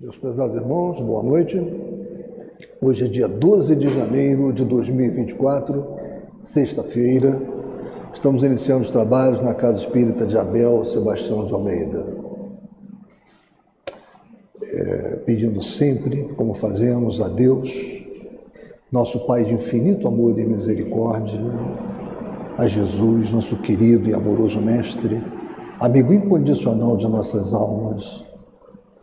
[0.00, 1.60] Meus prezados irmãos, boa noite.
[2.80, 5.84] Hoje é dia 12 de janeiro de 2024,
[6.40, 7.42] sexta-feira.
[8.14, 12.06] Estamos iniciando os trabalhos na Casa Espírita de Abel Sebastião de Almeida.
[14.62, 17.74] É, pedindo sempre, como fazemos, a Deus,
[18.92, 21.40] nosso Pai de infinito amor e misericórdia,
[22.56, 25.20] a Jesus, nosso querido e amoroso Mestre,
[25.80, 28.27] amigo incondicional de nossas almas,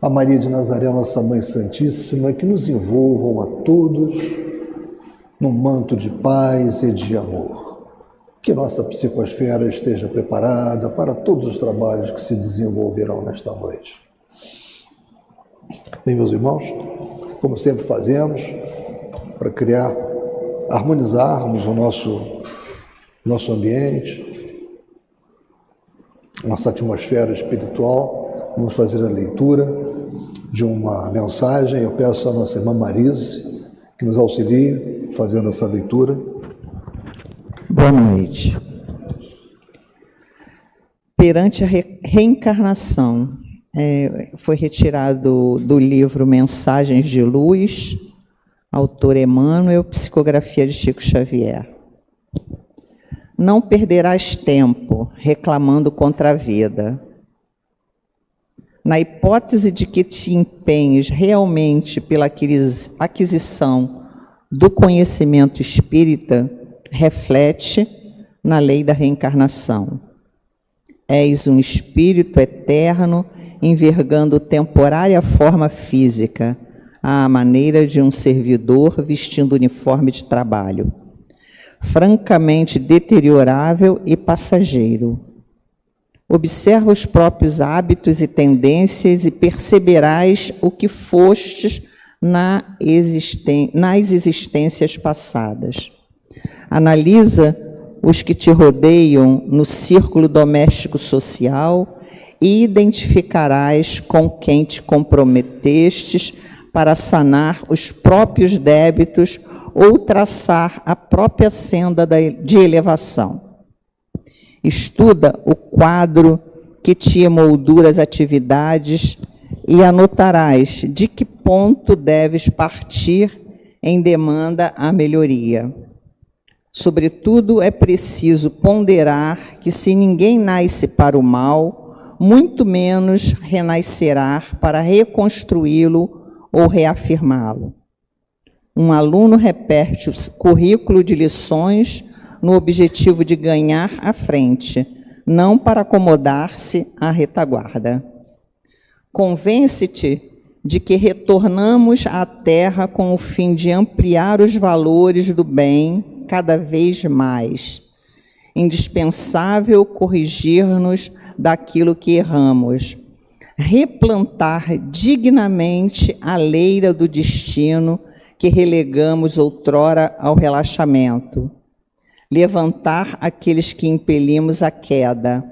[0.00, 4.14] a Maria de Nazaré, nossa Mãe Santíssima, que nos envolvam a todos
[5.40, 7.86] no manto de paz e de amor.
[8.42, 14.00] Que nossa psicosfera esteja preparada para todos os trabalhos que se desenvolverão nesta noite.
[16.04, 16.62] Bem, meus irmãos,
[17.40, 18.40] como sempre fazemos,
[19.38, 19.96] para criar,
[20.70, 22.42] harmonizarmos o nosso,
[23.24, 24.24] nosso ambiente,
[26.44, 28.25] nossa atmosfera espiritual,
[28.56, 29.66] vamos fazer a leitura
[30.50, 31.82] de uma mensagem.
[31.82, 33.66] Eu peço à nossa irmã Marise
[33.98, 36.18] que nos auxilie fazendo essa leitura.
[37.68, 38.56] Boa noite.
[41.16, 43.36] Perante a re reencarnação,
[43.76, 47.96] é, foi retirado do livro Mensagens de Luz,
[48.70, 51.68] autor Emmanuel, psicografia de Chico Xavier.
[53.36, 57.05] Não perderás tempo reclamando contra a vida
[58.86, 62.30] na hipótese de que te empenhes realmente pela
[63.00, 64.02] aquisição
[64.48, 66.48] do conhecimento espírita,
[66.88, 67.84] reflete
[68.44, 70.00] na lei da reencarnação.
[71.08, 73.26] És um espírito eterno,
[73.60, 76.56] envergando temporária forma física,
[77.02, 80.92] à maneira de um servidor vestindo uniforme de trabalho,
[81.80, 85.25] francamente deteriorável e passageiro
[86.28, 91.82] Observa os próprios hábitos e tendências e perceberás o que fostes
[92.20, 95.92] na existen nas existências passadas.
[96.68, 97.56] Analisa
[98.02, 102.00] os que te rodeiam no círculo doméstico social
[102.40, 106.34] e identificarás com quem te comprometestes
[106.72, 109.38] para sanar os próprios débitos
[109.74, 113.45] ou traçar a própria senda de elevação.
[114.66, 116.40] Estuda o quadro
[116.82, 119.16] que te emoldura as atividades
[119.68, 123.40] e anotarás de que ponto deves partir
[123.80, 125.72] em demanda à melhoria.
[126.72, 134.80] Sobretudo, é preciso ponderar que se ninguém nasce para o mal, muito menos renascerá para
[134.80, 137.72] reconstruí-lo ou reafirmá-lo.
[138.76, 142.04] Um aluno repete o currículo de lições
[142.46, 144.86] no objetivo de ganhar à frente,
[145.26, 148.04] não para acomodar-se à retaguarda.
[149.12, 150.22] Convence-te
[150.64, 156.56] de que retornamos à Terra com o fim de ampliar os valores do bem cada
[156.56, 157.82] vez mais.
[158.54, 162.96] Indispensável corrigir-nos daquilo que erramos,
[163.56, 167.98] replantar dignamente a leira do destino
[168.38, 171.50] que relegamos outrora ao relaxamento
[172.36, 175.44] levantar aqueles que impelimos à queda,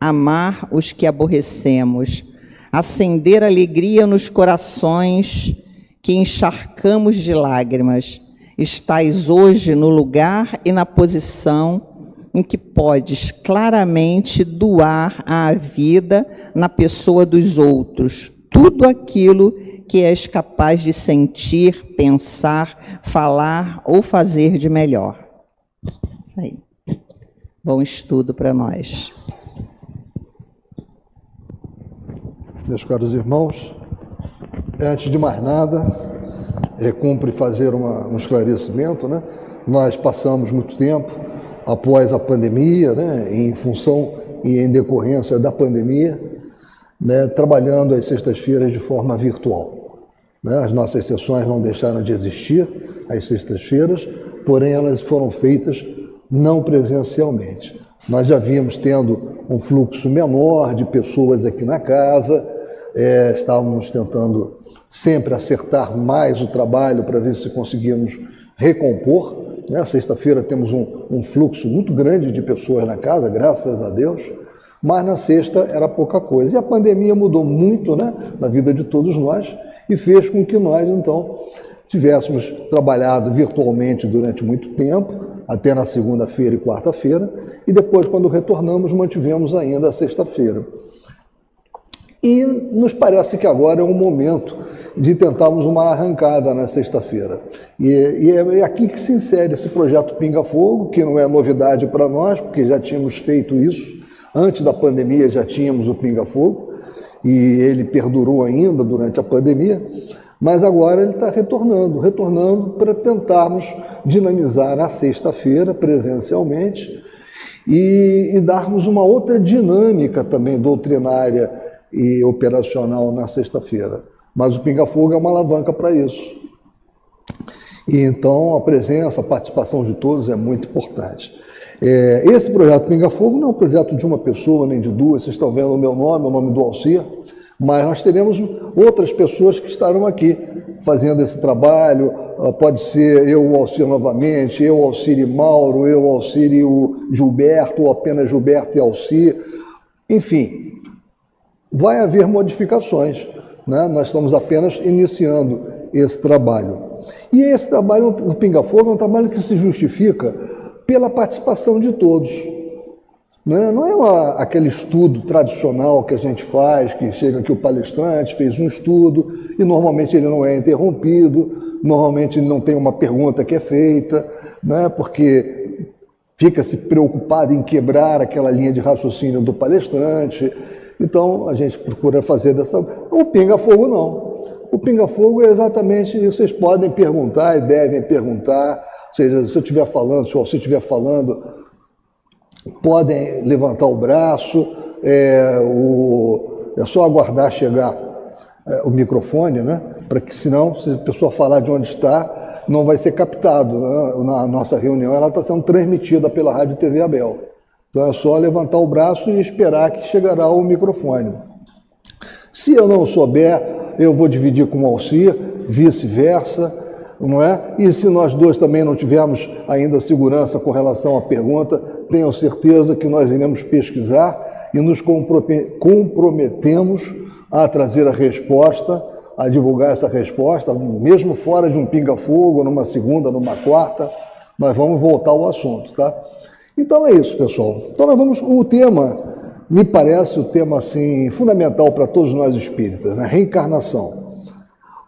[0.00, 2.22] amar os que aborrecemos,
[2.70, 5.56] acender alegria nos corações
[6.02, 8.20] que encharcamos de lágrimas.
[8.58, 11.88] Estás hoje no lugar e na posição
[12.34, 19.52] em que podes claramente doar a vida na pessoa dos outros tudo aquilo
[19.88, 25.29] que és capaz de sentir, pensar, falar ou fazer de melhor.
[26.40, 26.58] Aí.
[27.62, 29.12] Bom estudo para nós.
[32.66, 33.76] Meus caros irmãos,
[34.80, 35.84] antes de mais nada,
[36.78, 39.22] é, cumpre fazer uma, um esclarecimento, né?
[39.68, 41.12] Nós passamos muito tempo
[41.66, 46.18] após a pandemia, né, em função e em decorrência da pandemia,
[46.98, 50.08] né, trabalhando às sextas-feiras de forma virtual.
[50.42, 50.56] Né?
[50.64, 52.66] As nossas sessões não deixaram de existir
[53.10, 54.08] às sextas-feiras,
[54.46, 55.84] porém elas foram feitas
[56.30, 57.80] não presencialmente.
[58.08, 62.46] Nós já vimos tendo um fluxo menor de pessoas aqui na casa,
[62.94, 68.18] é, estávamos tentando sempre acertar mais o trabalho para ver se conseguíamos
[68.56, 69.36] recompor.
[69.68, 69.84] Né?
[69.84, 74.22] Sexta-feira temos um, um fluxo muito grande de pessoas na casa, graças a Deus,
[74.82, 76.54] mas na sexta era pouca coisa.
[76.54, 79.56] E a pandemia mudou muito né, na vida de todos nós
[79.88, 81.38] e fez com que nós, então,
[81.88, 87.28] tivéssemos trabalhado virtualmente durante muito tempo, até na segunda-feira e quarta-feira,
[87.66, 90.64] e depois, quando retornamos, mantivemos ainda a sexta-feira.
[92.22, 94.56] E nos parece que agora é um momento
[94.96, 97.40] de tentarmos uma arrancada na sexta-feira.
[97.80, 101.84] E, e, é aqui que se insere esse projeto Pinga Fogo, que não é novidade
[101.88, 103.98] para nós, porque já tínhamos feito isso.
[104.32, 106.74] Antes da pandemia já tínhamos o Pinga Fogo,
[107.24, 109.84] e ele perdurou ainda durante a pandemia,
[110.40, 113.72] mas agora ele está retornando retornando para tentarmos
[114.04, 117.04] dinamizar a sexta-feira presencialmente
[117.66, 121.50] e, e darmos uma outra dinâmica também doutrinária
[121.92, 124.04] e operacional na sexta-feira.
[124.34, 126.40] Mas o Pinga Fogo é uma alavanca para isso.
[127.88, 131.34] E então a presença, a participação de todos é muito importante.
[131.82, 135.24] É, esse projeto Pinga Fogo não é um projeto de uma pessoa nem de duas,
[135.24, 137.02] vocês estão vendo o meu nome, o nome do Alcir,
[137.60, 138.42] mas nós teremos
[138.74, 140.34] outras pessoas que estarão aqui
[140.80, 142.10] fazendo esse trabalho.
[142.38, 147.08] Ah, pode ser eu, o Alcir, novamente, eu, Alcir e Mauro, eu, Alcir e o
[147.12, 149.36] Gilberto, ou apenas Gilberto e Alcir.
[150.08, 150.72] Enfim,
[151.70, 153.28] vai haver modificações.
[153.68, 153.86] Né?
[153.88, 155.60] Nós estamos apenas iniciando
[155.92, 156.90] esse trabalho.
[157.30, 160.34] E esse trabalho do Pinga Fogo é um trabalho que se justifica
[160.86, 162.30] pela participação de todos.
[163.44, 163.70] Né?
[163.70, 168.34] Não é uma, aquele estudo tradicional que a gente faz, que chega aqui o palestrante,
[168.34, 173.44] fez um estudo e normalmente ele não é interrompido, normalmente ele não tem uma pergunta
[173.44, 174.26] que é feita,
[174.62, 174.88] né?
[174.88, 175.88] porque
[176.36, 180.52] fica se preocupado em quebrar aquela linha de raciocínio do palestrante.
[180.98, 182.78] Então, a gente procura fazer dessa.
[182.78, 184.58] O pinga-fogo não.
[184.70, 186.18] O pinga-fogo é exatamente.
[186.26, 188.84] Vocês podem perguntar e devem perguntar.
[189.08, 191.59] Ou seja, se eu estiver falando, se você estiver falando,
[192.82, 194.76] podem levantar o braço.
[195.02, 197.96] É, o, é só aguardar chegar
[198.66, 199.80] é, o microfone, né?
[200.08, 203.78] Para que, senão, se a pessoa falar de onde está, não vai ser captado.
[203.78, 204.24] Né?
[204.24, 207.38] Na nossa reunião, ela está sendo transmitida pela Rádio TV Abel.
[207.90, 211.34] Então é só levantar o braço e esperar que chegará o microfone.
[212.52, 213.60] Se eu não souber,
[213.98, 215.34] eu vou dividir com o Alcir,
[215.68, 216.72] vice-versa,
[217.20, 217.74] não é?
[217.78, 222.96] E se nós dois também não tivermos ainda segurança com relação à pergunta, tenho certeza
[222.96, 227.14] que nós iremos pesquisar e nos comprometemos
[227.50, 229.02] a trazer a resposta,
[229.36, 234.10] a divulgar essa resposta, mesmo fora de um pinga-fogo, numa segunda, numa quarta,
[234.58, 236.14] nós vamos voltar ao assunto, tá?
[236.76, 237.80] Então é isso, pessoal.
[237.90, 238.42] Então nós vamos.
[238.42, 239.18] O tema,
[239.68, 243.26] me parece o tema assim fundamental para todos nós espíritas, né?
[243.26, 244.30] Reencarnação.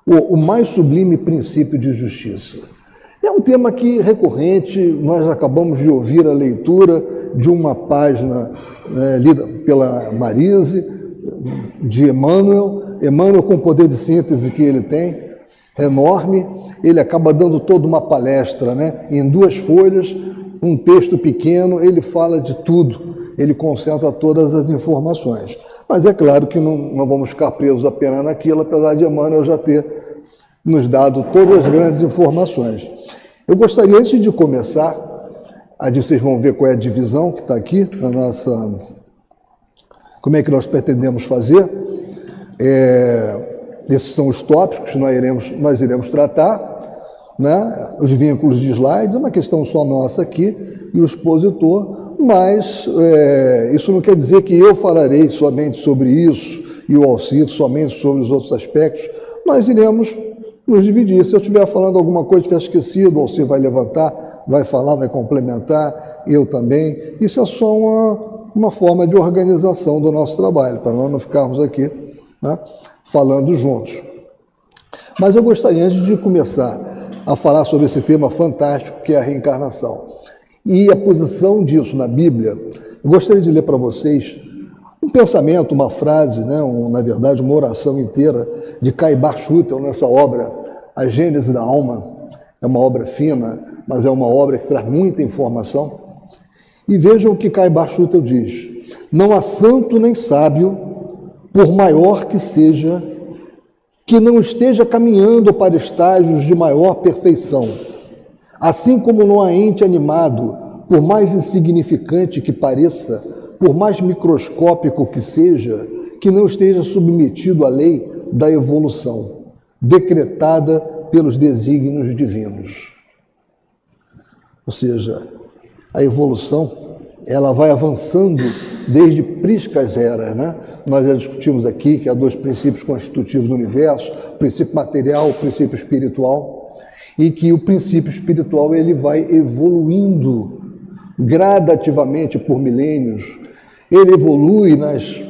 [0.06, 2.58] O, o mais sublime princípio de justiça.
[3.22, 7.04] É um tema que recorrente, nós acabamos de ouvir a leitura
[7.36, 8.50] de uma página
[8.90, 10.84] né, lida pela Marise,
[11.80, 12.82] de Emmanuel.
[13.00, 15.30] Emmanuel, com o poder de síntese que ele tem,
[15.78, 16.44] enorme,
[16.82, 20.14] ele acaba dando toda uma palestra né, em duas folhas,
[20.60, 25.56] um texto pequeno, ele fala de tudo, ele concentra todas as informações.
[25.88, 29.56] Mas é claro que não, não vamos ficar presos apenas naquilo, apesar de Emmanuel já
[29.56, 30.01] ter
[30.64, 32.88] nos dado todas as grandes informações.
[33.47, 34.97] Eu gostaria, antes de começar,
[35.79, 38.50] a vocês vão ver qual é a divisão que está aqui na nossa.
[40.20, 41.69] Como é que nós pretendemos fazer?
[42.59, 46.73] É, esses são os tópicos que nós iremos, nós iremos tratar
[47.38, 47.97] né?
[47.99, 50.56] os vínculos de slides, é uma questão só nossa aqui,
[50.94, 56.62] e o expositor, mas é, isso não quer dizer que eu falarei somente sobre isso
[56.88, 59.09] e o Alcito somente sobre os outros aspectos.
[59.44, 60.14] Nós iremos
[60.67, 61.25] nos dividir.
[61.25, 65.09] Se eu estiver falando alguma coisa, tiver esquecido, o Alcir vai levantar, vai falar, vai
[65.09, 67.16] complementar, eu também.
[67.21, 68.19] Isso é só uma,
[68.54, 71.90] uma forma de organização do nosso trabalho, para nós não ficarmos aqui
[72.40, 72.59] né,
[73.04, 74.00] falando juntos.
[75.19, 76.81] Mas eu gostaria, antes de começar
[77.26, 80.07] a falar sobre esse tema fantástico que é a reencarnação.
[80.64, 82.50] E a posição disso na Bíblia,
[83.02, 84.37] eu gostaria de ler para vocês
[85.02, 88.49] um pensamento, uma frase, né, um, na verdade, uma oração inteira
[88.80, 90.52] de Caibar Schutel nessa obra,
[90.94, 92.12] A Gênese da Alma.
[92.61, 96.00] É uma obra fina, mas é uma obra que traz muita informação.
[96.87, 98.71] E vejam o que Caibar Schutel diz:
[99.11, 100.78] Não há santo nem sábio,
[101.52, 103.02] por maior que seja
[104.06, 107.68] que não esteja caminhando para estágios de maior perfeição.
[108.61, 110.56] Assim como não há ente animado,
[110.88, 115.87] por mais insignificante que pareça, por mais microscópico que seja,
[116.21, 119.45] que não esteja submetido à lei da evolução,
[119.81, 120.81] decretada
[121.12, 122.92] pelos desígnios divinos.
[124.66, 125.28] Ou seja,
[125.95, 128.42] a evolução ela vai avançando
[128.88, 130.35] desde priscas eras.
[130.35, 130.57] Né?
[130.85, 135.35] Nós já discutimos aqui que há dois princípios constitutivos do universo, o princípio material, o
[135.35, 136.69] princípio espiritual,
[137.16, 140.62] e que o princípio espiritual ele vai evoluindo
[141.16, 143.40] gradativamente por milênios.
[143.92, 145.22] Ele evolui nas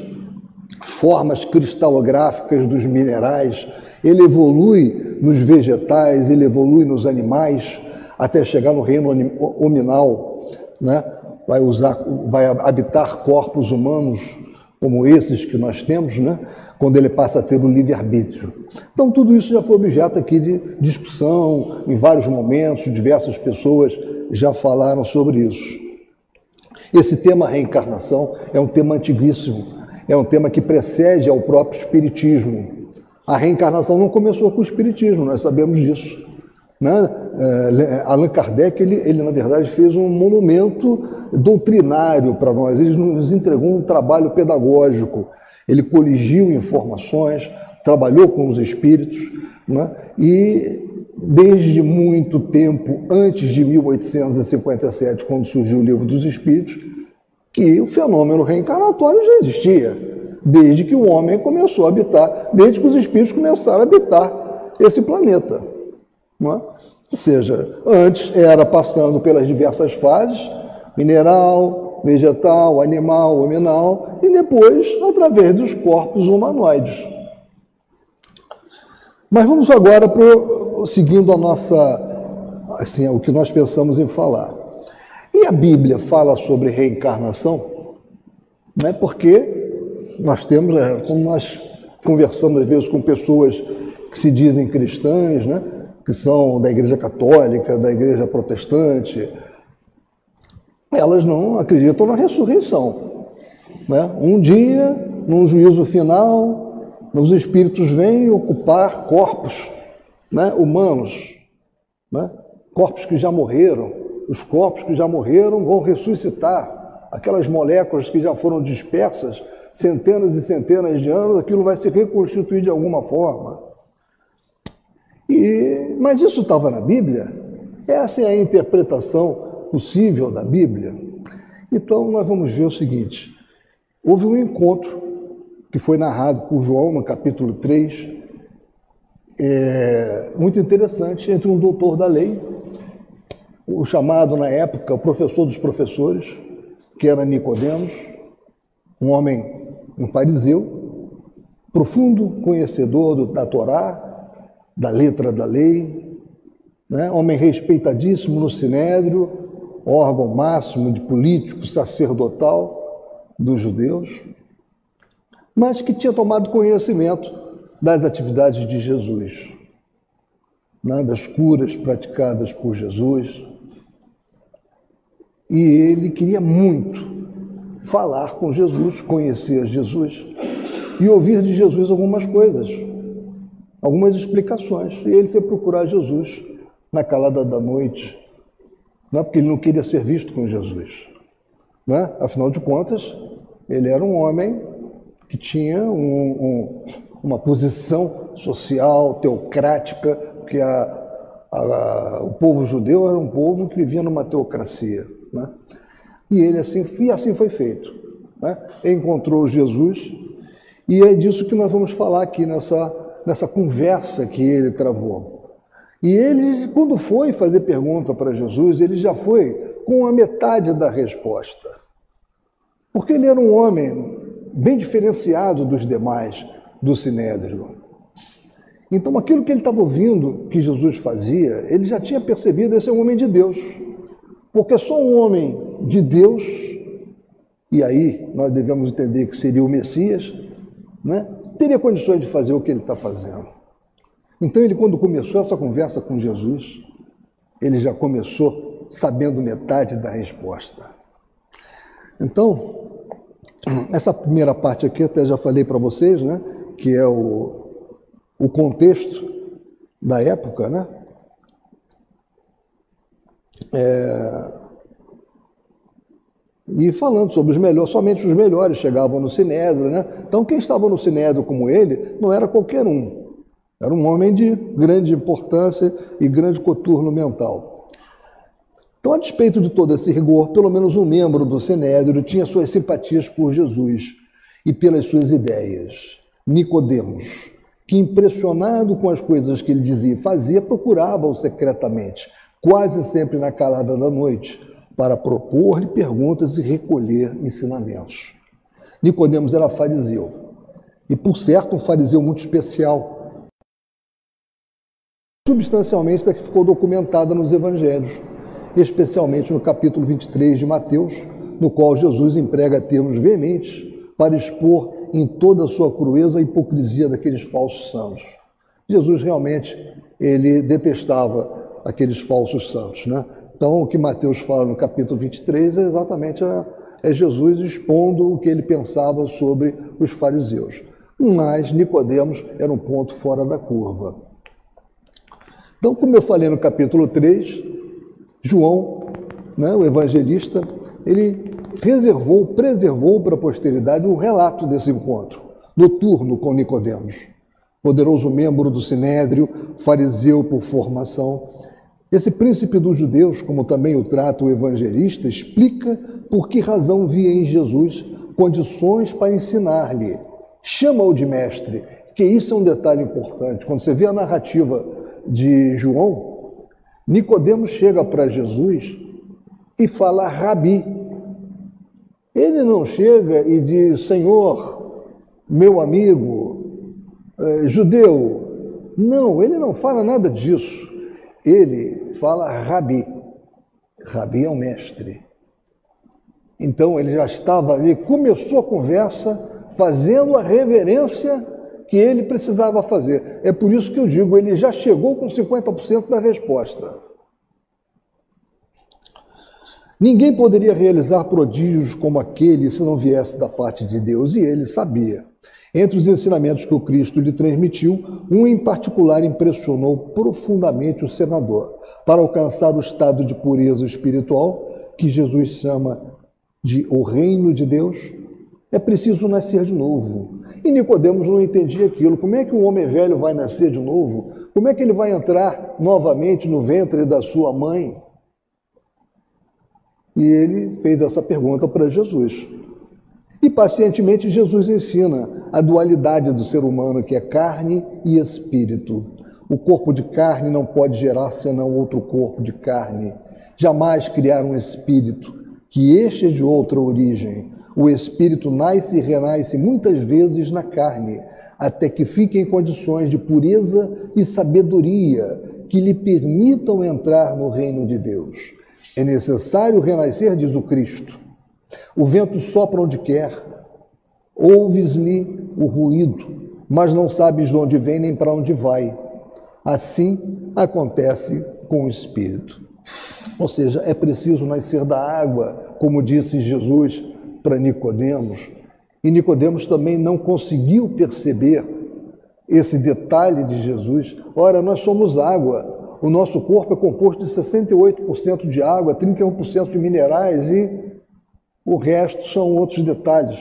[0.85, 3.67] formas cristalográficas dos minerais,
[4.05, 7.81] ele evolui nos vegetais, ele evolui nos animais,
[8.17, 10.43] até chegar no reino hominal,
[10.81, 11.03] né?
[11.47, 14.39] vai, usar, vai habitar corpos humanos
[14.81, 16.39] como esses que nós temos, né?
[16.79, 18.53] quando ele passa a ter o livre-arbítrio.
[18.93, 23.93] Então, tudo isso já foi objeto aqui de discussão em vários momentos, diversas pessoas
[24.31, 25.82] já falaram sobre isso.
[26.93, 29.67] Esse tema reencarnação é um tema antiguíssimo,
[30.09, 32.91] é um tema que precede ao próprio Espiritismo.
[33.27, 36.33] A reencarnação não começou com o Espiritismo, nós sabemos disso.
[36.81, 37.09] Né?
[37.39, 43.31] É, Allan Kardec, ele, ele, na verdade, fez um monumento doutrinário para nós, ele nos
[43.31, 45.29] entregou um trabalho pedagógico,
[45.69, 47.49] ele coligiu informações,
[47.85, 49.31] trabalhou com os espíritos,
[49.69, 49.91] né?
[50.19, 50.91] e
[51.25, 56.79] desde muito tempo antes de 1857, quando surgiu o Livro dos Espíritos,
[57.53, 59.97] que o fenômeno reencarnatório já existia,
[60.45, 65.01] desde que o homem começou a habitar, desde que os espíritos começaram a habitar esse
[65.03, 65.63] planeta.
[66.41, 66.61] Não é?
[67.13, 70.51] Ou seja, antes era passando pelas diversas fases,
[70.97, 77.09] mineral, vegetal, animal, hominal, e depois através dos corpos humanoides.
[79.31, 81.77] Mas vamos agora pro, seguindo a nossa,
[82.79, 84.55] assim, o que nós pensamos em falar.
[85.35, 87.97] E a Bíblia fala sobre reencarnação?
[88.81, 88.93] Né?
[88.93, 89.63] Porque
[90.19, 91.59] nós temos, é, como nós
[92.05, 93.63] conversamos às vezes com pessoas
[94.11, 95.63] que se dizem cristãs, né?
[96.05, 99.33] que são da Igreja Católica, da Igreja Protestante,
[100.93, 103.29] elas não acreditam na ressurreição.
[103.89, 104.11] Né?
[104.21, 104.95] Um dia,
[105.27, 109.69] num juízo final, os espíritos vêm ocupar corpos
[110.33, 111.37] né, humanos,
[112.11, 112.31] né?
[112.73, 113.93] corpos que já morreram.
[114.29, 117.09] Os corpos que já morreram vão ressuscitar.
[117.13, 122.63] Aquelas moléculas que já foram dispersas centenas e centenas de anos, aquilo vai se reconstituir
[122.63, 123.63] de alguma forma.
[125.29, 127.33] E, mas isso estava na Bíblia?
[127.87, 130.95] Essa é a interpretação possível da Bíblia?
[131.71, 133.35] Então, nós vamos ver o seguinte:
[134.05, 135.03] houve um encontro
[135.71, 138.22] que foi narrado por João no capítulo 3,
[139.39, 142.41] é, muito interessante, entre um doutor da lei,
[143.67, 146.37] o chamado na época o professor dos professores,
[146.99, 147.93] que era Nicodemos,
[149.01, 149.67] um homem,
[149.99, 151.11] um fariseu,
[151.73, 154.11] profundo conhecedor do, da Torá,
[154.77, 156.19] da letra da lei,
[156.89, 157.11] né?
[157.11, 164.25] homem respeitadíssimo no sinédrio, órgão máximo de político sacerdotal dos judeus,
[165.55, 167.42] mas que tinha tomado conhecimento
[167.83, 169.53] das atividades de Jesus,
[170.83, 171.03] né?
[171.03, 173.43] das curas praticadas por Jesus.
[175.51, 177.27] E ele queria muito
[177.83, 180.25] falar com Jesus, conhecer Jesus
[181.01, 182.71] e ouvir de Jesus algumas coisas
[183.83, 185.03] algumas explicações.
[185.05, 186.41] E ele foi procurar Jesus
[186.93, 188.17] na calada da noite,
[189.11, 191.09] não é porque ele não queria ser visto com Jesus.
[191.87, 192.17] Não é?
[192.21, 193.15] Afinal de contas,
[193.69, 194.63] ele era um homem
[195.29, 196.85] que tinha um, um,
[197.23, 200.99] uma posição social, teocrática, porque a,
[201.53, 205.07] a, o povo judeu era um povo que vivia numa teocracia.
[205.33, 205.49] Né?
[206.31, 207.95] E ele assim, e assim foi feito.
[208.41, 208.59] Né?
[208.85, 210.13] Encontrou Jesus,
[210.89, 215.43] e é disso que nós vamos falar aqui nessa nessa conversa que ele travou.
[216.03, 219.53] E ele, quando foi fazer pergunta para Jesus, ele já foi
[219.85, 221.69] com a metade da resposta.
[222.93, 224.21] Porque ele era um homem
[224.53, 226.45] bem diferenciado dos demais
[226.83, 227.77] do Sinédrio.
[228.91, 232.93] Então, aquilo que ele estava ouvindo que Jesus fazia, ele já tinha percebido esse é
[232.93, 233.59] um homem de Deus.
[234.53, 236.43] Porque só um homem de Deus,
[237.71, 240.35] e aí nós devemos entender que seria o Messias,
[241.03, 241.27] né?
[241.59, 243.47] teria condições de fazer o que ele está fazendo.
[244.41, 246.83] Então, ele, quando começou essa conversa com Jesus,
[247.63, 250.85] ele já começou sabendo metade da resposta.
[252.21, 253.01] Então,
[253.91, 256.41] essa primeira parte aqui, até já falei para vocês, né,
[256.83, 258.01] que é o,
[258.37, 259.25] o contexto
[260.01, 260.89] da época, né?
[263.73, 264.53] É,
[266.77, 270.05] e falando sobre os melhores, somente os melhores chegavam no Sinédrio, né?
[270.27, 273.31] Então quem estava no Sinédrio como ele não era qualquer um.
[273.81, 277.89] Era um homem de grande importância e grande coturno mental.
[278.99, 282.71] Então, a despeito de todo esse rigor, pelo menos um membro do Sinédrio tinha suas
[282.71, 284.15] simpatias por Jesus
[284.65, 286.22] e pelas suas ideias.
[286.47, 287.51] Nicodemos,
[287.87, 292.31] que impressionado com as coisas que ele dizia e fazia, procurava-o secretamente,
[292.61, 294.61] quase sempre na calada da noite
[294.97, 298.35] para propor-lhe perguntas e recolher ensinamentos.
[299.03, 300.41] Nicodemos era fariseu.
[301.09, 303.49] e, por certo, um fariseu muito especial.
[305.47, 308.13] Substancialmente da que ficou documentada nos evangelhos,
[308.77, 311.15] especialmente no capítulo 23 de Mateus,
[311.61, 313.85] no qual Jesus emprega termos veementes
[314.17, 318.23] para expor em toda a sua crueza a hipocrisia daqueles falsos santos.
[318.89, 319.77] Jesus realmente
[320.19, 323.25] ele detestava aqueles falsos santos, né?
[323.55, 326.67] Então, o que Mateus fala no capítulo 23 é exatamente a,
[327.03, 330.83] é Jesus expondo o que ele pensava sobre os fariseus.
[331.19, 334.17] Mas Nicodemos era um ponto fora da curva.
[335.79, 337.63] Então, como eu falei no capítulo 3,
[338.43, 339.13] João,
[339.57, 340.61] né, o evangelista,
[341.05, 347.17] ele reservou, preservou para a posteridade o relato desse encontro noturno com Nicodemos,
[347.83, 351.49] poderoso membro do sinédrio, fariseu por formação.
[352.11, 355.99] Esse príncipe dos judeus, como também o trata o evangelista, explica
[356.31, 358.05] por que razão via em Jesus
[358.37, 360.19] condições para ensinar-lhe.
[360.63, 361.83] Chama-o de mestre,
[362.15, 363.65] que isso é um detalhe importante.
[363.65, 364.85] Quando você vê a narrativa
[365.27, 366.33] de João,
[367.09, 368.99] Nicodemos chega para Jesus
[369.79, 370.85] e fala rabi,
[372.35, 375.05] ele não chega e diz, Senhor,
[375.49, 376.63] meu amigo,
[377.39, 378.93] é, judeu.
[378.97, 380.89] Não, ele não fala nada disso.
[381.45, 383.07] Ele fala rabi.
[384.05, 385.23] Rabi é o mestre.
[386.59, 391.45] Então ele já estava ali, começou a conversa fazendo a reverência
[391.89, 393.41] que ele precisava fazer.
[393.43, 397.12] É por isso que eu digo, ele já chegou com 50% da resposta.
[400.03, 404.67] Ninguém poderia realizar prodígios como aquele se não viesse da parte de Deus, e ele
[404.67, 405.25] sabia.
[405.73, 411.77] Entre os ensinamentos que o Cristo lhe transmitiu, um em particular impressionou profundamente o senador.
[412.05, 416.03] Para alcançar o estado de pureza espiritual, que Jesus chama
[416.65, 417.97] de o reino de Deus,
[418.73, 420.41] é preciso nascer de novo.
[420.65, 422.17] E Nicodemos não entendia aquilo.
[422.17, 424.33] Como é que um homem velho vai nascer de novo?
[424.53, 428.02] Como é que ele vai entrar novamente no ventre da sua mãe?
[430.17, 432.47] E ele fez essa pergunta para Jesus.
[433.43, 439.05] E pacientemente Jesus ensina a dualidade do ser humano, que é carne e espírito.
[439.49, 443.13] O corpo de carne não pode gerar senão outro corpo de carne.
[443.57, 445.35] Jamais criar um espírito,
[445.69, 447.51] que este é de outra origem.
[447.75, 451.21] O espírito nasce e renasce muitas vezes na carne,
[451.59, 455.25] até que fique em condições de pureza e sabedoria
[455.69, 458.62] que lhe permitam entrar no reino de Deus.
[458.97, 461.19] É necessário renascer, diz o Cristo.
[461.97, 463.33] O vento sopra onde quer,
[464.35, 468.97] ouves-lhe o ruído, mas não sabes de onde vem nem para onde vai.
[469.65, 472.61] Assim acontece com o Espírito.
[473.39, 477.03] Ou seja, é preciso nascer da água, como disse Jesus
[477.43, 478.49] para Nicodemos.
[479.03, 481.65] E Nicodemos também não conseguiu perceber
[482.49, 484.17] esse detalhe de Jesus.
[484.37, 489.79] Ora, nós somos água, o nosso corpo é composto de 68% de água, 31% de
[489.79, 490.93] minerais e
[491.65, 493.39] o resto são outros detalhes.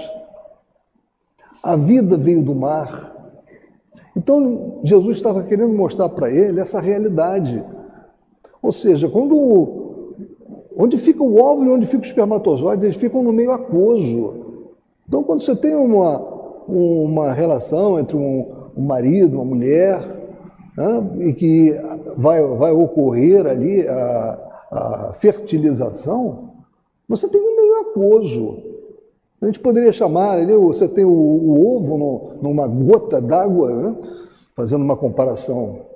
[1.63, 3.15] A vida veio do mar.
[4.15, 7.65] Então, Jesus estava querendo mostrar para ele essa realidade.
[8.61, 10.15] Ou seja, quando
[10.77, 14.67] onde fica o óvulo e onde fica o espermatozoide, eles ficam no meio aquoso.
[15.07, 16.19] Então, quando você tem uma,
[16.67, 18.45] uma relação entre um,
[18.77, 19.99] um marido, uma mulher,
[20.75, 21.75] né, e que
[22.17, 24.39] vai, vai ocorrer ali a,
[24.71, 26.51] a fertilização,
[27.07, 28.63] você tem um meio aquoso.
[29.41, 33.95] A gente poderia chamar ali, você tem o, o ovo no, numa gota d'água, né,
[34.55, 35.91] fazendo uma comparação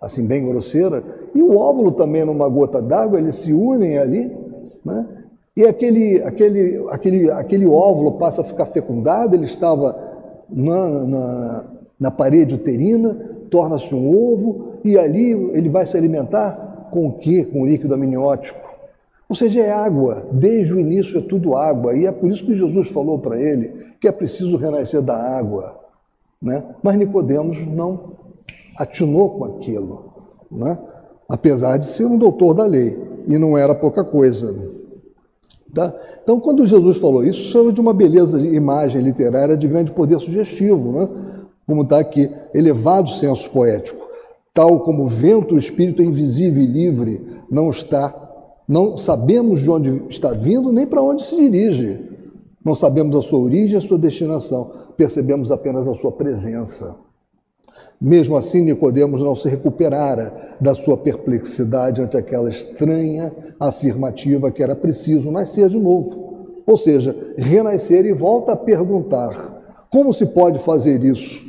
[0.00, 1.02] assim bem grosseira,
[1.34, 4.36] e o óvulo também numa gota d'água, eles se unem ali,
[4.84, 5.06] né?
[5.56, 9.98] e aquele, aquele, aquele, aquele óvulo passa a ficar fecundado, ele estava
[10.48, 11.64] na, na,
[11.98, 17.44] na parede uterina, torna-se um ovo e ali ele vai se alimentar com o quê?
[17.44, 18.68] Com o líquido amniótico.
[19.28, 20.26] Ou seja, é água.
[20.32, 21.94] Desde o início é tudo água.
[21.94, 25.78] E é por isso que Jesus falou para ele que é preciso renascer da água.
[26.40, 26.64] Né?
[26.82, 28.12] Mas Nicodemos não
[28.78, 30.12] atinou com aquilo.
[30.50, 30.78] Né?
[31.28, 32.98] Apesar de ser um doutor da lei.
[33.26, 34.54] E não era pouca coisa.
[35.74, 35.94] Tá?
[36.22, 39.90] Então, quando Jesus falou isso, isso era de uma beleza de imagem literária de grande
[39.90, 40.92] poder sugestivo.
[40.92, 41.08] Né?
[41.68, 44.08] Como está aqui, elevado senso poético,
[44.54, 48.14] tal como vento, o espírito é invisível e livre, não está,
[48.66, 52.08] não sabemos de onde está vindo nem para onde se dirige.
[52.64, 56.96] Não sabemos a sua origem, a sua destinação, percebemos apenas a sua presença.
[58.00, 64.74] Mesmo assim, Nicodemos não se recuperara da sua perplexidade ante aquela estranha afirmativa que era
[64.74, 66.62] preciso nascer de novo.
[66.66, 71.47] Ou seja, renascer e volta a perguntar: Como se pode fazer isso?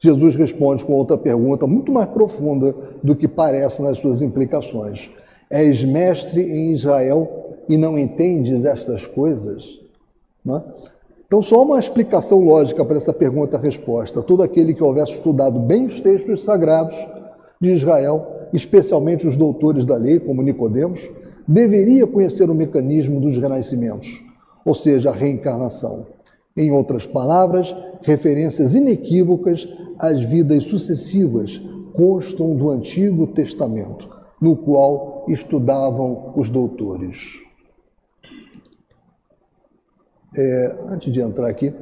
[0.00, 5.10] Jesus responde com outra pergunta muito mais profunda do que parece nas suas implicações.
[5.50, 9.80] És mestre em Israel e não entendes estas coisas?
[10.48, 10.62] É?
[11.26, 14.22] Então, só uma explicação lógica para essa pergunta-resposta.
[14.22, 16.96] Todo aquele que houvesse estudado bem os textos sagrados
[17.60, 21.10] de Israel, especialmente os doutores da lei, como Nicodemos,
[21.46, 24.22] deveria conhecer o mecanismo dos renascimentos,
[24.64, 26.06] ou seja, a reencarnação.
[26.56, 34.08] Em outras palavras, referências inequívocas às vidas sucessivas constam do Antigo Testamento,
[34.40, 37.42] no qual estudavam os doutores.
[40.36, 41.74] É, antes de entrar aqui,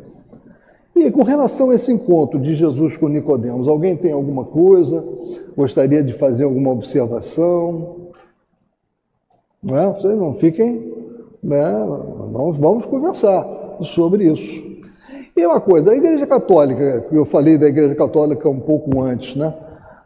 [0.97, 5.07] e com relação a esse encontro de Jesus com Nicodemos, alguém tem alguma coisa?
[5.55, 8.07] Gostaria de fazer alguma observação?
[9.63, 9.93] Não é?
[9.93, 10.95] Vocês não fiquem,
[11.43, 11.71] né?
[12.33, 13.47] Vamos, vamos conversar
[13.83, 14.66] sobre isso.
[15.37, 19.55] E uma coisa, a Igreja Católica, eu falei da Igreja Católica um pouco antes, né?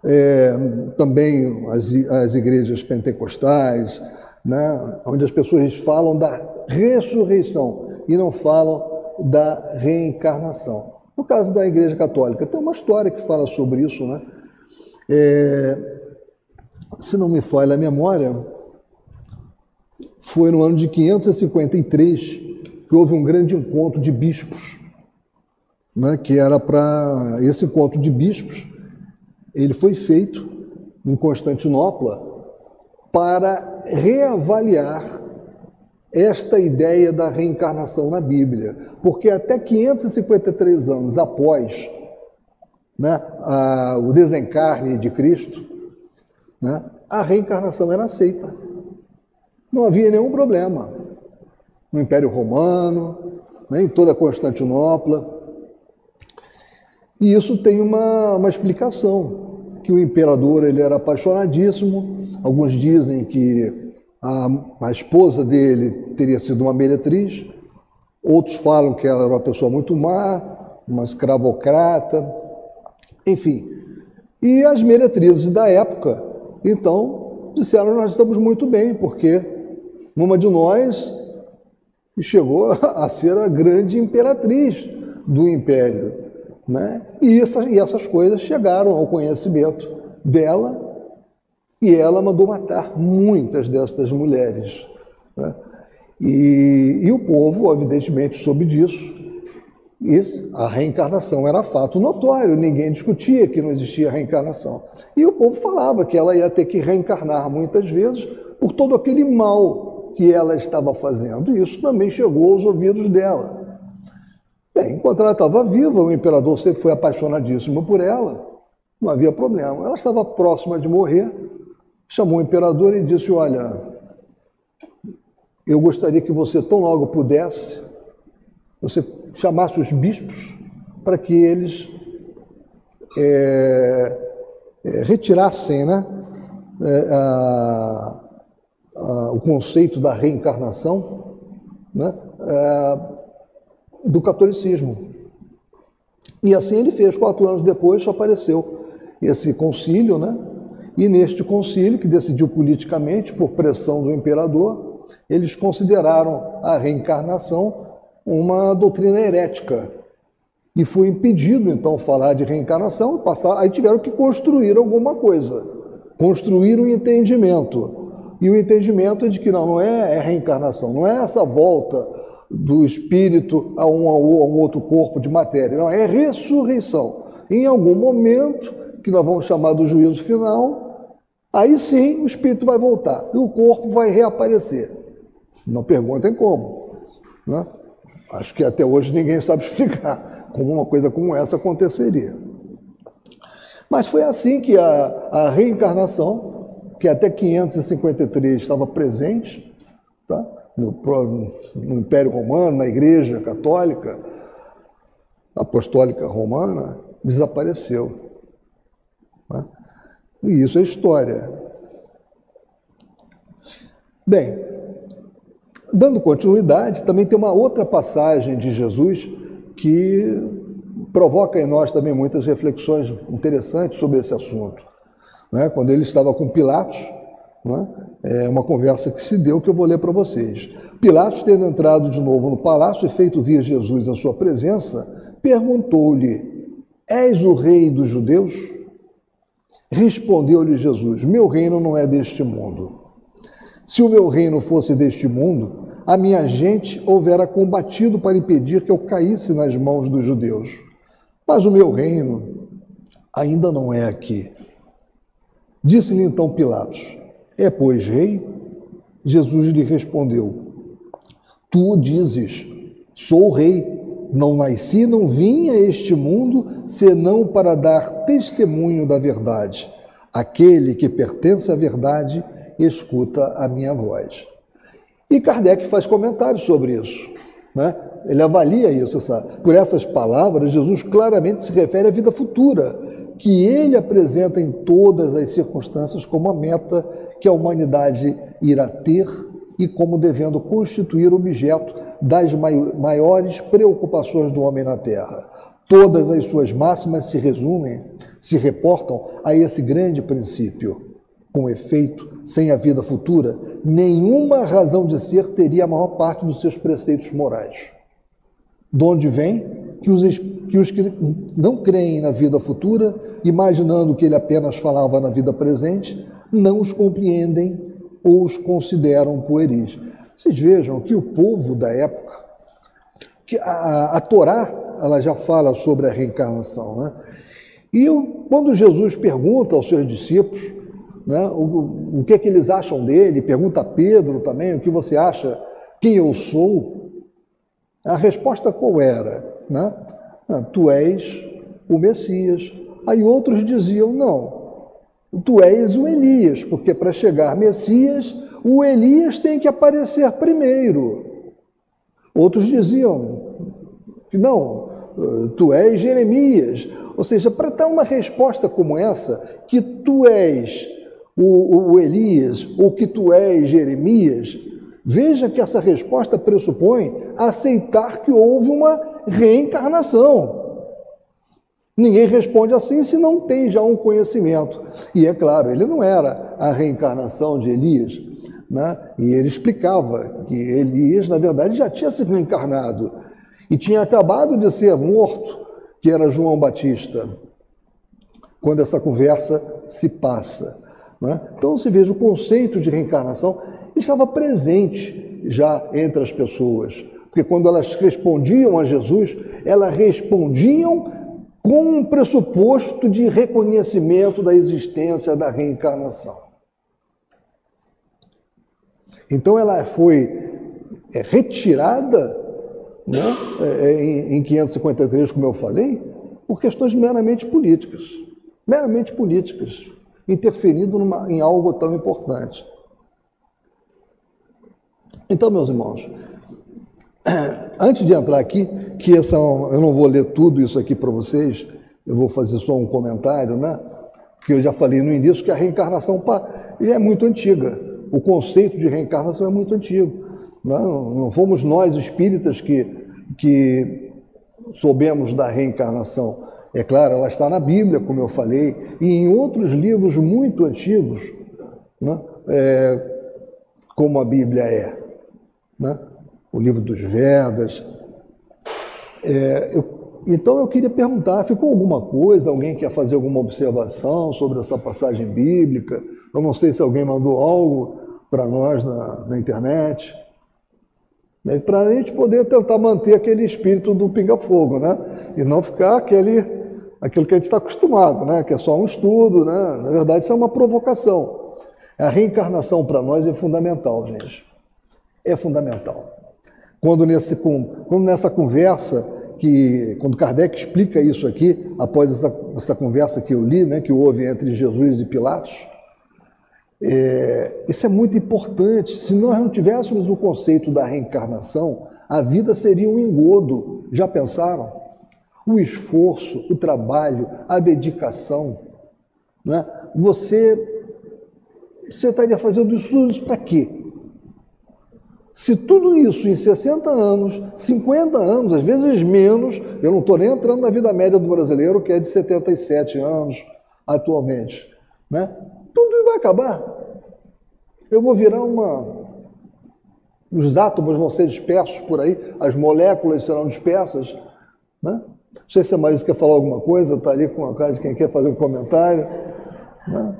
[0.04, 0.56] É,
[0.96, 4.02] também as, as igrejas pentecostais,
[4.44, 5.00] né?
[5.04, 8.82] onde as pessoas falam da ressurreição e não falam
[9.20, 10.94] da reencarnação.
[11.16, 14.22] No caso da Igreja Católica, tem uma história que fala sobre isso, né?
[15.08, 15.78] É,
[16.98, 18.34] se não me falha a memória,
[20.18, 22.18] foi no ano de 553
[22.88, 24.79] que houve um grande encontro de bispos,
[25.96, 28.66] né, que era para esse encontro de bispos,
[29.54, 30.48] ele foi feito
[31.04, 32.30] em Constantinopla
[33.12, 35.20] para reavaliar
[36.12, 41.88] esta ideia da reencarnação na Bíblia, porque até 553 anos após
[42.98, 45.64] né, a, o desencarne de Cristo,
[46.60, 48.54] né, a reencarnação era aceita.
[49.72, 50.90] Não havia nenhum problema.
[51.92, 55.39] No Império Romano, né, em toda Constantinopla.
[57.20, 59.50] E isso tem uma, uma explicação,
[59.84, 62.28] que o imperador ele era apaixonadíssimo.
[62.42, 64.48] Alguns dizem que a,
[64.82, 67.44] a esposa dele teria sido uma meretriz,
[68.22, 70.42] outros falam que ela era uma pessoa muito má,
[70.88, 72.26] uma escravocrata,
[73.26, 73.68] enfim.
[74.42, 76.22] E as meretrizes da época,
[76.64, 79.42] então, disseram: Nós estamos muito bem, porque
[80.16, 81.12] uma de nós
[82.20, 84.88] chegou a ser a grande imperatriz
[85.26, 86.29] do império.
[86.70, 87.02] Né?
[87.20, 89.88] E, essa, e essas coisas chegaram ao conhecimento
[90.24, 90.80] dela
[91.82, 94.86] e ela mandou matar muitas dessas mulheres.
[95.36, 95.52] Né?
[96.20, 99.18] E, e, o povo, evidentemente, soube disso.
[100.00, 100.20] E
[100.54, 104.84] a reencarnação era fato notório, ninguém discutia que não existia reencarnação.
[105.16, 108.24] E o povo falava que ela ia ter que reencarnar muitas vezes
[108.60, 111.56] por todo aquele mal que ela estava fazendo.
[111.56, 113.59] E isso também chegou aos ouvidos dela.
[114.74, 118.46] Bem, enquanto ela estava viva, o imperador sempre foi apaixonadíssimo por ela,
[119.00, 119.84] não havia problema.
[119.84, 121.32] Ela estava próxima de morrer,
[122.08, 123.80] chamou o imperador e disse: Olha,
[125.66, 127.82] eu gostaria que você, tão logo pudesse,
[128.80, 129.04] você
[129.34, 130.54] chamasse os bispos
[131.04, 131.90] para que eles
[133.16, 134.18] é,
[134.84, 136.06] é, retirassem né,
[136.82, 138.20] é, a,
[138.96, 141.38] a, o conceito da reencarnação
[141.94, 143.19] né, é,
[144.04, 145.10] do catolicismo.
[146.42, 147.16] E assim ele fez.
[147.16, 148.86] Quatro anos depois apareceu
[149.20, 150.36] esse concílio, né?
[150.96, 157.86] E neste concílio, que decidiu politicamente, por pressão do imperador, eles consideraram a reencarnação
[158.24, 159.90] uma doutrina herética.
[160.76, 165.66] E foi impedido, então, falar de reencarnação, passar, aí tiveram que construir alguma coisa,
[166.18, 168.12] construir um entendimento.
[168.40, 172.08] E o entendimento é de que não, não é, é reencarnação, não é essa volta
[172.50, 177.24] do espírito a um, a um outro corpo de matéria, não, é ressurreição.
[177.48, 180.90] Em algum momento, que nós vamos chamar do juízo final,
[181.52, 184.92] Aí sim o espírito vai voltar e o corpo vai reaparecer.
[185.66, 186.96] Não perguntem como.
[187.46, 187.66] Né?
[188.32, 192.36] Acho que até hoje ninguém sabe explicar como uma coisa como essa aconteceria.
[193.88, 199.74] Mas foi assim que a, a reencarnação, que até 553 estava presente,
[200.28, 200.46] tá?
[200.80, 204.18] No, no Império Romano, na Igreja Católica,
[205.54, 208.30] Apostólica Romana, desapareceu.
[209.50, 209.64] Né?
[210.44, 211.50] E isso é história.
[214.26, 214.64] Bem,
[215.92, 219.28] dando continuidade, também tem uma outra passagem de Jesus
[219.76, 220.60] que
[221.12, 224.84] provoca em nós também muitas reflexões interessantes sobre esse assunto.
[225.52, 225.68] Né?
[225.68, 226.98] Quando ele estava com Pilatos,
[227.64, 227.88] né?
[228.22, 230.68] é uma conversa que se deu que eu vou ler para vocês.
[231.00, 236.76] Pilatos, tendo entrado de novo no palácio e feito vir Jesus à sua presença, perguntou-lhe:
[237.08, 238.54] És o rei dos judeus?
[239.90, 243.00] Respondeu-lhe Jesus: Meu reino não é deste mundo.
[243.86, 248.90] Se o meu reino fosse deste mundo, a minha gente houvera combatido para impedir que
[248.90, 250.70] eu caísse nas mãos dos judeus.
[251.46, 252.68] Mas o meu reino
[253.32, 254.52] ainda não é aqui.
[255.82, 257.16] Disse-lhe então Pilatos:
[257.60, 258.42] É, pois, rei?
[259.22, 260.72] Jesus lhe respondeu:
[261.70, 262.66] Tu dizes,
[263.14, 264.00] sou rei.
[264.32, 269.92] Não nasci, não vim a este mundo, senão para dar testemunho da verdade.
[270.32, 272.44] Aquele que pertence à verdade,
[272.78, 274.46] escuta a minha voz.
[275.28, 277.28] E Kardec faz comentários sobre isso.
[277.74, 277.94] Né?
[278.26, 279.18] Ele avalia isso.
[279.18, 282.96] Essa, por essas palavras, Jesus claramente se refere à vida futura,
[283.40, 287.02] que ele apresenta em todas as circunstâncias como a meta
[287.40, 289.26] que a humanidade irá ter
[289.78, 295.48] e como devendo constituir objeto das maiores preocupações do homem na Terra.
[295.88, 298.04] Todas as suas máximas se resumem,
[298.40, 301.16] se reportam a esse grande princípio.
[301.50, 306.60] Com efeito, sem a vida futura, nenhuma razão de ser teria a maior parte dos
[306.60, 307.90] seus preceitos morais.
[308.92, 311.12] De onde vem que os, que os que
[311.56, 316.92] não creem na vida futura, imaginando que ele apenas falava na vida presente, não os
[316.92, 317.78] compreendem
[318.24, 319.98] ou os consideram pueris.
[320.36, 322.32] Vocês vejam que o povo da época,
[323.46, 327.12] que a, a Torá, ela já fala sobre a reencarnação, né?
[327.92, 328.06] E
[328.48, 330.80] quando Jesus pergunta aos seus discípulos
[331.26, 334.90] né, o, o que, é que eles acham dele, pergunta a Pedro também o que
[334.90, 335.60] você acha,
[336.00, 337.09] quem eu sou,
[338.04, 339.44] a resposta qual era?
[339.68, 339.92] Né?
[340.48, 341.46] Ah, tu és
[341.88, 342.72] o Messias.
[343.06, 344.60] Aí outros diziam: não,
[345.44, 348.34] Tu és o Elias, porque para chegar Messias,
[348.64, 351.24] o Elias tem que aparecer primeiro.
[352.34, 353.50] Outros diziam
[354.32, 354.90] não,
[355.56, 356.88] tu és Jeremias.
[357.16, 360.88] Ou seja, para dar uma resposta como essa, que tu és
[361.36, 364.58] o, o Elias ou que tu és Jeremias,
[365.04, 370.60] veja que essa resposta pressupõe aceitar que houve uma reencarnação.
[371.96, 374.80] Ninguém responde assim se não tem já um conhecimento.
[375.14, 378.20] E é claro, ele não era a reencarnação de Elias,
[378.70, 378.98] né?
[379.18, 383.12] e ele explicava que Elias, na verdade, já tinha se reencarnado
[383.70, 385.58] e tinha acabado de ser morto,
[386.00, 387.28] que era João Batista,
[388.60, 390.78] quando essa conversa se passa.
[391.20, 391.38] Né?
[391.56, 393.58] Então, se veja, o conceito de reencarnação
[394.00, 397.04] estava presente já entre as pessoas.
[397.24, 401.12] Porque quando elas respondiam a Jesus, elas respondiam
[401.62, 406.50] com um pressuposto de reconhecimento da existência da reencarnação.
[409.30, 410.50] Então ela foi
[411.14, 412.36] é, retirada
[413.06, 416.02] né, é, é em 553, como eu falei,
[416.48, 418.02] por questões meramente políticas.
[418.66, 419.84] Meramente políticas,
[420.26, 422.64] interferindo numa, em algo tão importante.
[425.30, 426.10] Então, meus irmãos,
[427.78, 431.64] antes de entrar aqui, que essa, eu não vou ler tudo isso aqui para vocês,
[432.04, 433.78] eu vou fazer só um comentário, né?
[434.38, 436.20] Porque eu já falei no início que a reencarnação
[436.80, 437.78] já é muito antiga.
[438.10, 440.24] O conceito de reencarnação é muito antigo.
[440.64, 442.84] Não, não fomos nós espíritas que,
[443.38, 444.12] que
[444.72, 446.42] soubemos da reencarnação.
[446.74, 451.20] É claro, ela está na Bíblia, como eu falei, e em outros livros muito antigos,
[452.00, 452.20] né?
[452.48, 453.10] É,
[453.94, 454.99] como a Bíblia é.
[455.80, 455.98] Né?
[456.52, 457.82] O livro dos Vedas,
[459.24, 462.50] é, eu, então eu queria perguntar, ficou alguma coisa?
[462.50, 466.02] Alguém quer fazer alguma observação sobre essa passagem bíblica?
[466.34, 470.14] Eu não sei se alguém mandou algo para nós na, na internet.
[471.42, 474.98] Né, para a gente poder tentar manter aquele espírito do pinga-fogo, né?
[475.38, 476.44] E não ficar aquele,
[477.00, 478.44] aquilo que a gente está acostumado, né?
[478.44, 479.80] Que é só um estudo, né?
[479.82, 481.54] Na verdade, isso é uma provocação.
[481.98, 484.49] A reencarnação para nós é fundamental, gente.
[485.24, 486.16] É fundamental.
[486.80, 489.06] Quando, nesse, quando nessa conversa,
[489.38, 493.92] que, quando Kardec explica isso aqui, após essa, essa conversa que eu li, né, que
[493.92, 495.66] houve entre Jesus e Pilatos,
[496.82, 498.96] é, isso é muito importante.
[498.96, 503.84] Se nós não tivéssemos o conceito da reencarnação, a vida seria um engodo.
[503.92, 504.72] Já pensaram?
[505.46, 508.60] O esforço, o trabalho, a dedicação.
[509.44, 509.64] Né?
[509.94, 510.88] Você,
[511.88, 513.79] você estaria fazendo isso para quê?
[515.40, 520.30] Se tudo isso em 60 anos, 50 anos, às vezes menos, eu não estou nem
[520.30, 523.42] entrando na vida média do brasileiro, que é de 77 anos
[523.86, 524.68] atualmente,
[525.10, 525.34] né?
[525.72, 526.62] tudo vai acabar.
[527.90, 529.08] Eu vou virar uma.
[530.30, 534.14] Os átomos vão ser dispersos por aí, as moléculas serão dispersas.
[534.82, 534.92] Né?
[534.92, 537.80] Não sei se a Marisa quer falar alguma coisa, está ali com a cara de
[537.80, 539.08] quem quer fazer um comentário.
[539.88, 540.16] Né?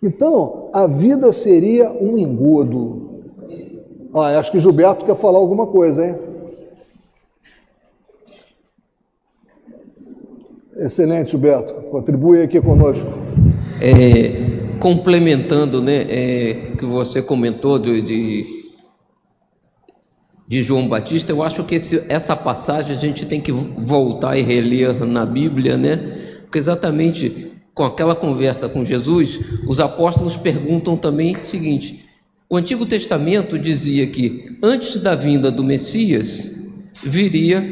[0.00, 3.03] Então, a vida seria um engodo.
[4.14, 6.16] Ah, acho que Gilberto quer falar alguma coisa, hein?
[10.76, 11.72] Excelente, Gilberto.
[11.90, 13.08] Contribui aqui conosco.
[13.80, 18.46] É, complementando, né, é, que você comentou de, de,
[20.46, 24.42] de, João Batista, eu acho que esse, essa passagem a gente tem que voltar e
[24.42, 25.96] reler na Bíblia, né?
[26.42, 32.03] Porque exatamente com aquela conversa com Jesus, os apóstolos perguntam também o seguinte:
[32.48, 36.54] o Antigo Testamento dizia que antes da vinda do Messias
[37.02, 37.64] viria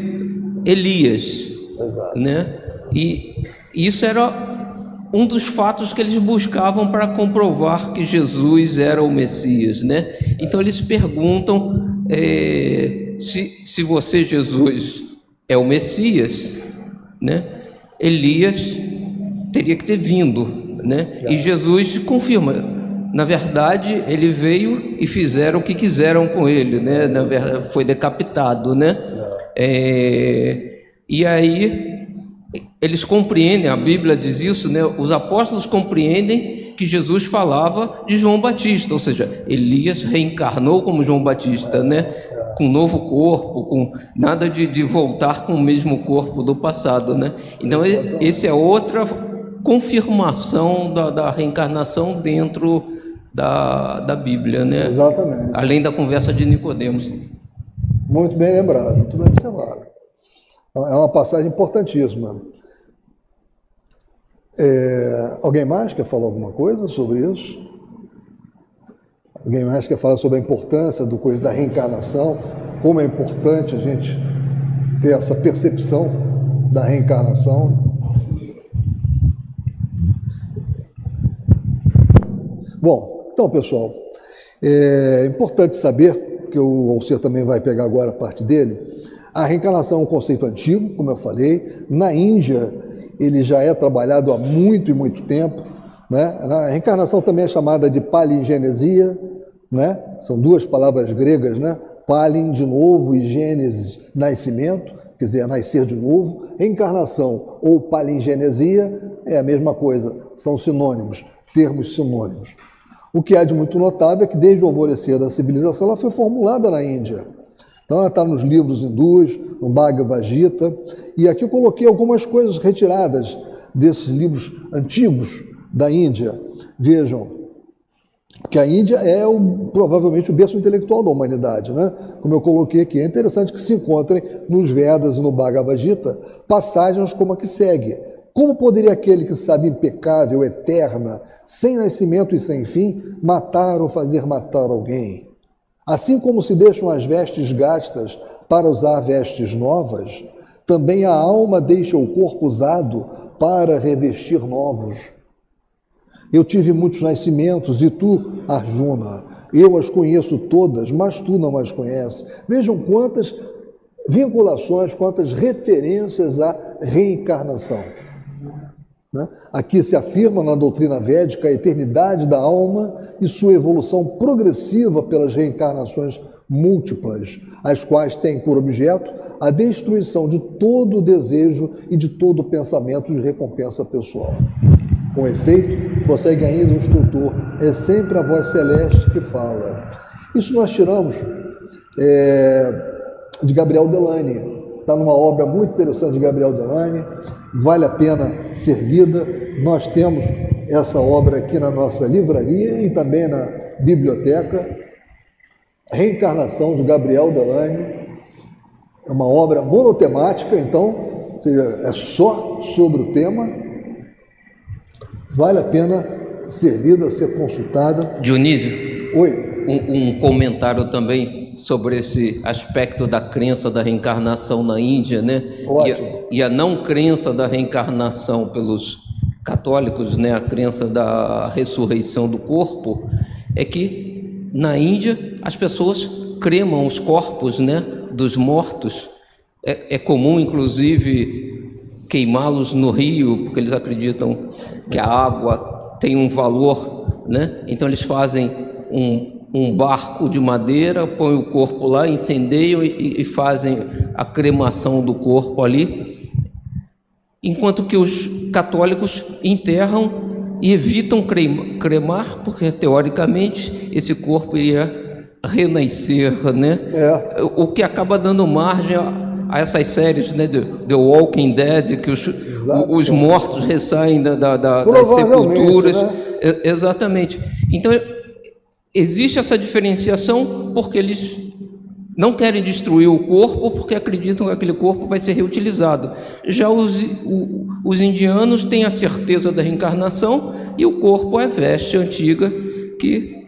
[0.65, 2.19] Elias, Exato.
[2.19, 2.59] né?
[2.95, 3.35] E
[3.75, 9.83] isso era um dos fatos que eles buscavam para comprovar que Jesus era o Messias,
[9.83, 10.15] né?
[10.41, 15.05] Então eles perguntam é, se, se você, Jesus,
[15.49, 16.57] é o Messias,
[17.21, 17.45] né?
[18.01, 18.77] Elias
[19.53, 21.23] teria que ter vindo, né?
[21.29, 22.72] E Jesus confirma.
[23.13, 27.07] Na verdade, ele veio e fizeram o que quiseram com ele, né?
[27.07, 28.97] Na verdade, foi decapitado, né?
[29.57, 31.93] É, e aí
[32.81, 34.83] eles compreendem, a Bíblia diz isso, né?
[34.85, 41.23] Os apóstolos compreendem que Jesus falava de João Batista, ou seja, Elias reencarnou como João
[41.23, 42.03] Batista, né?
[42.57, 47.15] Com um novo corpo, com nada de, de voltar com o mesmo corpo do passado,
[47.15, 47.33] né?
[47.63, 47.83] Então,
[48.21, 49.05] esse é outra
[49.63, 53.02] confirmação da, da reencarnação dentro
[53.33, 54.87] da, da Bíblia, né?
[54.87, 55.53] Exatamente.
[55.55, 57.11] Além da conversa de Nicodemos.
[58.09, 59.87] Muito bem lembrado, muito bem observado.
[60.71, 62.37] Então, é uma passagem importantíssima.
[64.59, 67.71] É, alguém mais quer falar alguma coisa sobre isso?
[69.45, 72.39] Alguém mais quer falar sobre a importância do coisa da reencarnação?
[72.83, 74.19] Como é importante a gente
[75.01, 77.93] ter essa percepção da reencarnação?
[82.81, 83.95] Bom, então pessoal,
[84.63, 88.79] é importante saber que o Alcer também vai pegar agora a parte dele
[89.35, 91.87] a reencarnação é um conceito antigo, como eu falei.
[91.89, 92.73] Na Índia,
[93.19, 95.63] ele já é trabalhado há muito e muito tempo.
[96.11, 96.23] Né?
[96.23, 99.19] A reencarnação também é chamada de palingenesia,
[99.71, 99.99] né?
[100.21, 101.79] são duas palavras gregas, né?
[102.07, 106.49] palin, de novo, e gênesis, nascimento, quer dizer, nascer de novo.
[106.59, 111.25] Reencarnação ou palingenesia é a mesma coisa, são sinônimos,
[111.55, 112.55] termos sinônimos.
[113.13, 116.11] O que há de muito notável é que desde o alvorecer da civilização ela foi
[116.11, 117.27] formulada na Índia.
[117.85, 120.75] Então ela está nos livros hindus, no Bhagavad Gita,
[121.17, 123.37] e aqui eu coloquei algumas coisas retiradas
[123.75, 126.41] desses livros antigos da Índia.
[126.79, 127.43] Vejam,
[128.51, 131.93] que a Índia é o, provavelmente o berço intelectual da humanidade, né?
[132.21, 136.19] Como eu coloquei aqui, é interessante que se encontrem nos Vedas e no Bhagavad Gita
[136.49, 137.99] passagens como a que segue.
[138.35, 144.25] Como poderia aquele que sabe impecável, eterna, sem nascimento e sem fim, matar ou fazer
[144.27, 145.29] matar alguém?
[145.87, 148.19] Assim como se deixam as vestes gastas
[148.49, 150.25] para usar vestes novas,
[150.65, 153.07] também a alma deixa o corpo usado
[153.39, 155.13] para revestir novos.
[156.33, 161.71] Eu tive muitos nascimentos e tu, Arjuna, eu as conheço todas, mas tu não as
[161.71, 162.27] conheces.
[162.49, 163.35] Vejam quantas
[164.09, 167.83] vinculações, quantas referências à reencarnação.
[169.13, 169.29] Né?
[169.53, 175.35] Aqui se afirma na doutrina védica a eternidade da alma e sua evolução progressiva pelas
[175.35, 182.45] reencarnações múltiplas, as quais têm por objeto a destruição de todo desejo e de todo
[182.45, 184.35] pensamento de recompensa pessoal.
[185.15, 189.91] Com efeito, prossegue ainda o instrutor, é sempre a voz celeste que fala.
[190.35, 191.17] Isso nós tiramos
[191.99, 192.73] é,
[193.43, 194.43] de Gabriel Delane,
[194.81, 197.05] está numa obra muito interessante de Gabriel Delane,
[197.55, 199.27] vale a pena ser lida.
[199.63, 200.25] Nós temos
[200.69, 203.49] essa obra aqui na nossa livraria e também na
[203.81, 204.79] biblioteca.
[205.93, 208.03] Reencarnação de Gabriel Delane.
[209.07, 213.49] É uma obra monotemática, então, seja, é só sobre o tema.
[215.37, 216.07] Vale a pena
[216.47, 218.21] ser lida, ser consultada.
[218.21, 219.19] Dionísio.
[219.19, 219.53] Oi.
[219.67, 225.43] Um, um comentário também sobre esse aspecto da crença da reencarnação na Índia, né?
[225.87, 225.99] E a,
[226.31, 228.99] e a, não crença da reencarnação pelos
[229.45, 230.35] católicos, né?
[230.35, 233.09] A crença da ressurreição do corpo
[233.55, 236.09] é que na Índia as pessoas
[236.41, 237.83] cremam os corpos, né?
[238.13, 239.09] Dos mortos.
[239.65, 241.73] É, é comum, inclusive,
[242.09, 244.51] queimá-los no rio, porque eles acreditam
[244.91, 247.63] que a água tem um valor, né?
[247.67, 248.51] Então eles fazem
[248.91, 253.79] um um barco de madeira, põem o corpo lá, incendeiam e, e fazem
[254.15, 256.33] a cremação do corpo ali.
[257.43, 261.23] enquanto que os católicos enterram e evitam
[261.79, 266.79] cremar, porque teoricamente esse corpo iria renascer, né?
[266.95, 267.43] É.
[267.57, 272.31] O que acaba dando margem a essas séries, né, The Walking Dead, que os,
[272.89, 275.97] os mortos ressaem da, da, da, das sepulturas.
[275.97, 276.13] Né?
[276.65, 277.41] Exatamente.
[277.71, 277.93] Então,
[278.95, 281.39] existe essa diferenciação porque eles
[282.17, 286.13] não querem destruir o corpo porque acreditam que aquele corpo vai ser reutilizado.
[286.47, 287.05] Já os,
[287.85, 292.53] os indianos têm a certeza da reencarnação e o corpo é veste antiga
[292.99, 293.43] que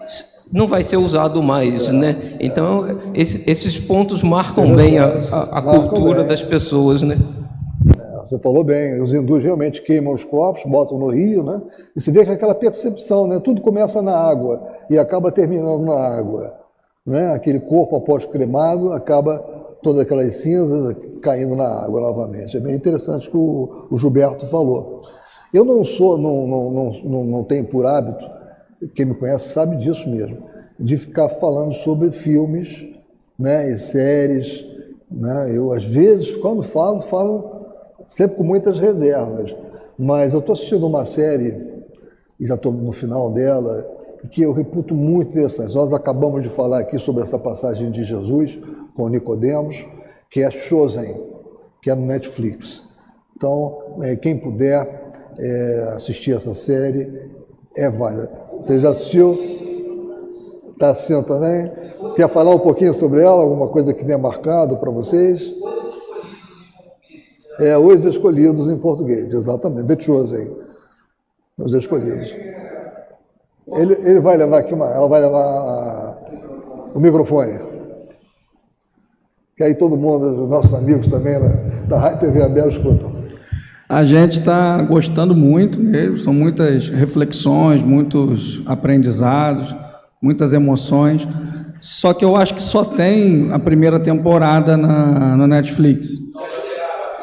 [0.51, 2.37] não vai ser usado mais, né?
[2.41, 6.29] Então esse, esses pontos marcam bem a, a, a cultura bem.
[6.29, 7.19] das pessoas, né?
[8.25, 11.61] Você falou bem, os hindus realmente queimam os corpos, botam no rio, né?
[11.95, 13.39] E se vê que aquela percepção, né?
[13.39, 16.55] Tudo começa na água e acaba terminando na água,
[17.07, 17.33] né?
[17.33, 19.39] Aquele corpo após cremado acaba
[19.83, 22.57] todas aquelas cinzas caindo na água novamente.
[22.57, 25.01] É bem interessante o que o, Gilberto falou.
[25.53, 26.71] Eu não sou, não, não,
[27.05, 28.29] não, não tenho por hábito
[28.95, 30.39] quem me conhece sabe disso mesmo,
[30.79, 32.87] de ficar falando sobre filmes
[33.39, 34.65] né, e séries.
[35.11, 35.57] Né?
[35.57, 37.54] Eu, às vezes, quando falo, falo
[38.15, 39.55] sempre com muitas reservas.
[39.99, 41.83] Mas eu estou assistindo uma série,
[42.39, 43.85] e já estou no final dela,
[44.31, 45.75] que eu reputo muito interessante.
[45.75, 48.59] Nós acabamos de falar aqui sobre essa passagem de Jesus
[48.97, 49.85] com Nicodemos,
[50.31, 51.21] que é Chosen,
[51.83, 52.95] que é no Netflix.
[53.37, 57.31] Então, é, quem puder é, assistir essa série,
[57.77, 58.31] é válida.
[58.61, 59.37] Você já assistiu?
[60.73, 61.71] Está assistindo também?
[62.15, 63.43] Quer falar um pouquinho sobre ela?
[63.43, 65.53] Alguma coisa que tenha marcado para vocês?
[67.61, 69.87] É, Os Escolhidos em português, exatamente.
[69.87, 70.51] The Chosen.
[71.61, 72.35] Os Escolhidos.
[73.69, 74.87] Ele, ele vai levar aqui uma.
[74.87, 76.19] Ela vai levar
[76.95, 77.59] o microfone.
[79.57, 81.49] Que aí todo mundo, os nossos amigos também da,
[81.89, 83.25] da Rádio TV Abel escutam.
[83.89, 89.75] A gente está gostando muito mesmo, são muitas reflexões, muitos aprendizados,
[90.21, 91.29] muitas emoções.
[91.79, 96.24] Só que eu acho que só tem a primeira temporada na, no Netflix.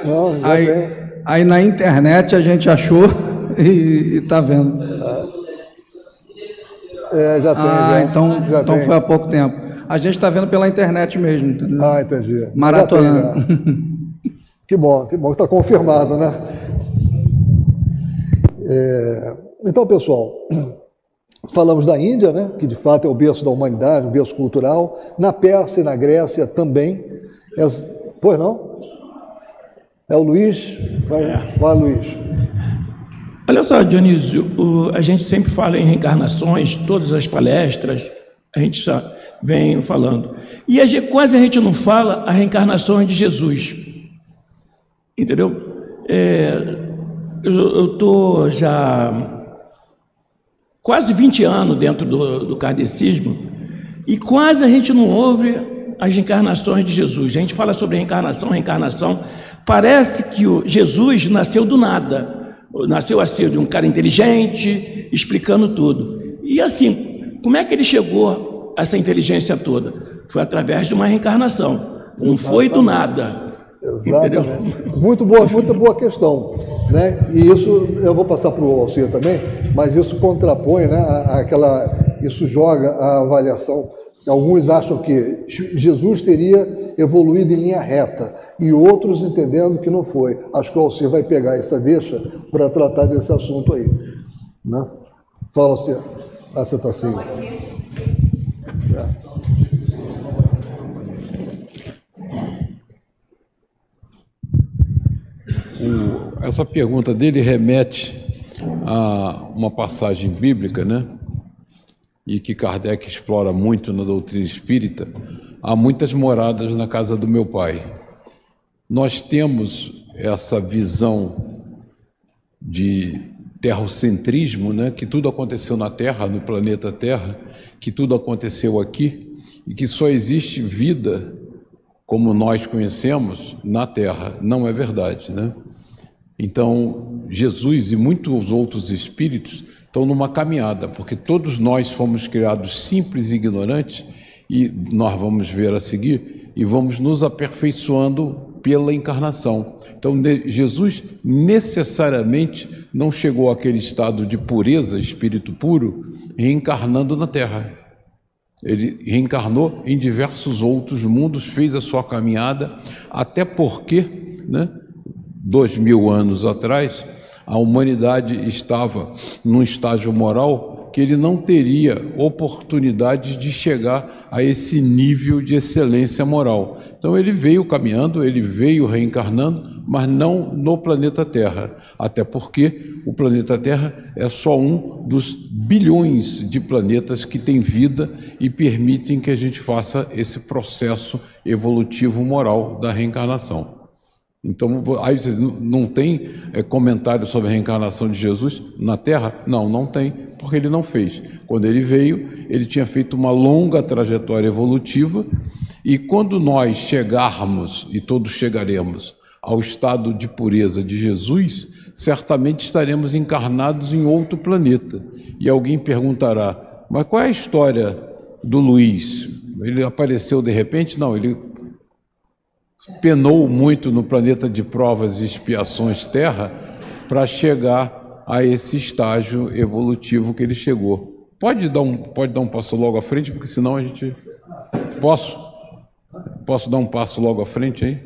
[0.06, 0.90] Não, já aí, tem.
[1.26, 3.06] aí na internet a gente achou
[3.58, 4.82] e está vendo.
[7.14, 7.64] É, já tem.
[7.64, 8.86] Ah, já, então, já então tem.
[8.86, 9.62] foi há pouco tempo.
[9.90, 11.84] A gente está vendo pela internet mesmo, entendeu?
[11.84, 12.48] Ah, entendi.
[12.56, 13.92] Maratonando.
[14.72, 16.32] Que bom, que bom, está confirmado, né?
[18.64, 19.34] É,
[19.66, 20.34] então, pessoal,
[21.54, 24.98] falamos da Índia, né, que de fato é o berço da humanidade, o berço cultural.
[25.18, 27.04] Na Pérsia e na Grécia também.
[27.60, 28.71] As, pois não?
[30.12, 30.78] É o Luiz?
[31.08, 31.56] Vai, é.
[31.58, 32.18] vai Luiz.
[33.48, 38.12] Olha só, Dionísio, o, a gente sempre fala em reencarnações, todas as palestras,
[38.54, 39.10] a gente já
[39.42, 40.36] vem falando.
[40.68, 43.74] E a gente, quase a gente não fala a reencarnação de Jesus.
[45.18, 46.04] Entendeu?
[46.10, 46.78] É,
[47.42, 49.48] eu estou já
[50.82, 53.50] quase 20 anos dentro do, do kardecismo
[54.06, 55.71] e quase a gente não ouve
[56.02, 57.38] as encarnações de Jesus.
[57.38, 59.20] A gente fala sobre reencarnação, reencarnação.
[59.64, 62.56] Parece que o Jesus nasceu do nada.
[62.88, 66.40] Nasceu assim, de um cara inteligente, explicando tudo.
[66.44, 69.94] E assim, como é que ele chegou a essa inteligência toda?
[70.28, 72.02] Foi através de uma reencarnação.
[72.18, 73.52] Não foi do nada.
[73.84, 74.98] Exatamente.
[74.98, 76.56] Muito boa, muito boa questão.
[76.90, 77.28] Né?
[77.32, 79.40] E isso eu vou passar para o Alcir também,
[79.76, 81.00] mas isso contrapõe, né,
[81.30, 81.86] aquela,
[82.24, 83.90] isso joga a avaliação.
[84.28, 90.40] Alguns acham que Jesus teria evoluído em linha reta e outros entendendo que não foi.
[90.54, 93.90] Acho que o Alcir vai pegar essa deixa para tratar desse assunto aí.
[94.64, 94.86] Né?
[95.54, 95.98] Fala, Alcir.
[96.56, 97.14] Ah, você está assim.
[98.96, 99.32] É.
[106.42, 108.22] Essa pergunta dele remete
[108.86, 111.08] a uma passagem bíblica, né?
[112.26, 115.08] E que Kardec explora muito na doutrina espírita.
[115.62, 118.00] Há muitas moradas na casa do meu pai.
[118.90, 121.64] Nós temos essa visão
[122.62, 124.92] de terrocentrismo, né?
[124.92, 127.40] Que tudo aconteceu na Terra, no planeta Terra,
[127.80, 131.34] que tudo aconteceu aqui e que só existe vida
[132.06, 134.38] como nós conhecemos na Terra.
[134.42, 135.54] Não é verdade, né?
[136.38, 143.32] Então, Jesus e muitos outros espíritos estão numa caminhada, porque todos nós fomos criados simples
[143.32, 144.06] e ignorantes,
[144.50, 149.80] e nós vamos ver a seguir, e vamos nos aperfeiçoando pela encarnação.
[149.98, 150.16] Então,
[150.46, 156.06] Jesus necessariamente não chegou àquele estado de pureza, espírito puro,
[156.38, 157.74] reencarnando na Terra.
[158.64, 162.80] Ele reencarnou em diversos outros mundos, fez a sua caminhada,
[163.10, 164.70] até porque, né,
[165.44, 167.04] dois mil anos atrás,
[167.46, 169.14] a humanidade estava
[169.44, 176.26] num estágio moral que ele não teria oportunidade de chegar a esse nível de excelência
[176.26, 176.80] moral.
[176.98, 183.14] Então ele veio caminhando, ele veio reencarnando, mas não no planeta Terra, até porque o
[183.14, 189.32] planeta Terra é só um dos bilhões de planetas que tem vida e permitem que
[189.32, 193.81] a gente faça esse processo evolutivo moral da reencarnação.
[194.44, 199.36] Então, aí você não tem é, comentário sobre a reencarnação de Jesus na Terra?
[199.46, 201.22] Não, não tem, porque ele não fez.
[201.46, 205.24] Quando ele veio, ele tinha feito uma longa trajetória evolutiva,
[205.86, 213.14] e quando nós chegarmos, e todos chegaremos, ao estado de pureza de Jesus, certamente estaremos
[213.14, 215.04] encarnados em outro planeta.
[215.40, 217.98] E alguém perguntará: mas qual é a história
[218.44, 219.30] do Luiz?
[219.62, 221.00] Ele apareceu de repente?
[221.00, 221.38] Não, ele
[223.02, 226.52] penou muito no planeta de provas e expiações Terra
[227.08, 231.28] para chegar a esse estágio evolutivo que ele chegou.
[231.40, 234.16] Pode dar um, pode dar um passo logo à frente, porque senão a gente.
[235.00, 235.38] Posso?
[236.46, 238.00] Posso dar um passo logo à frente aí?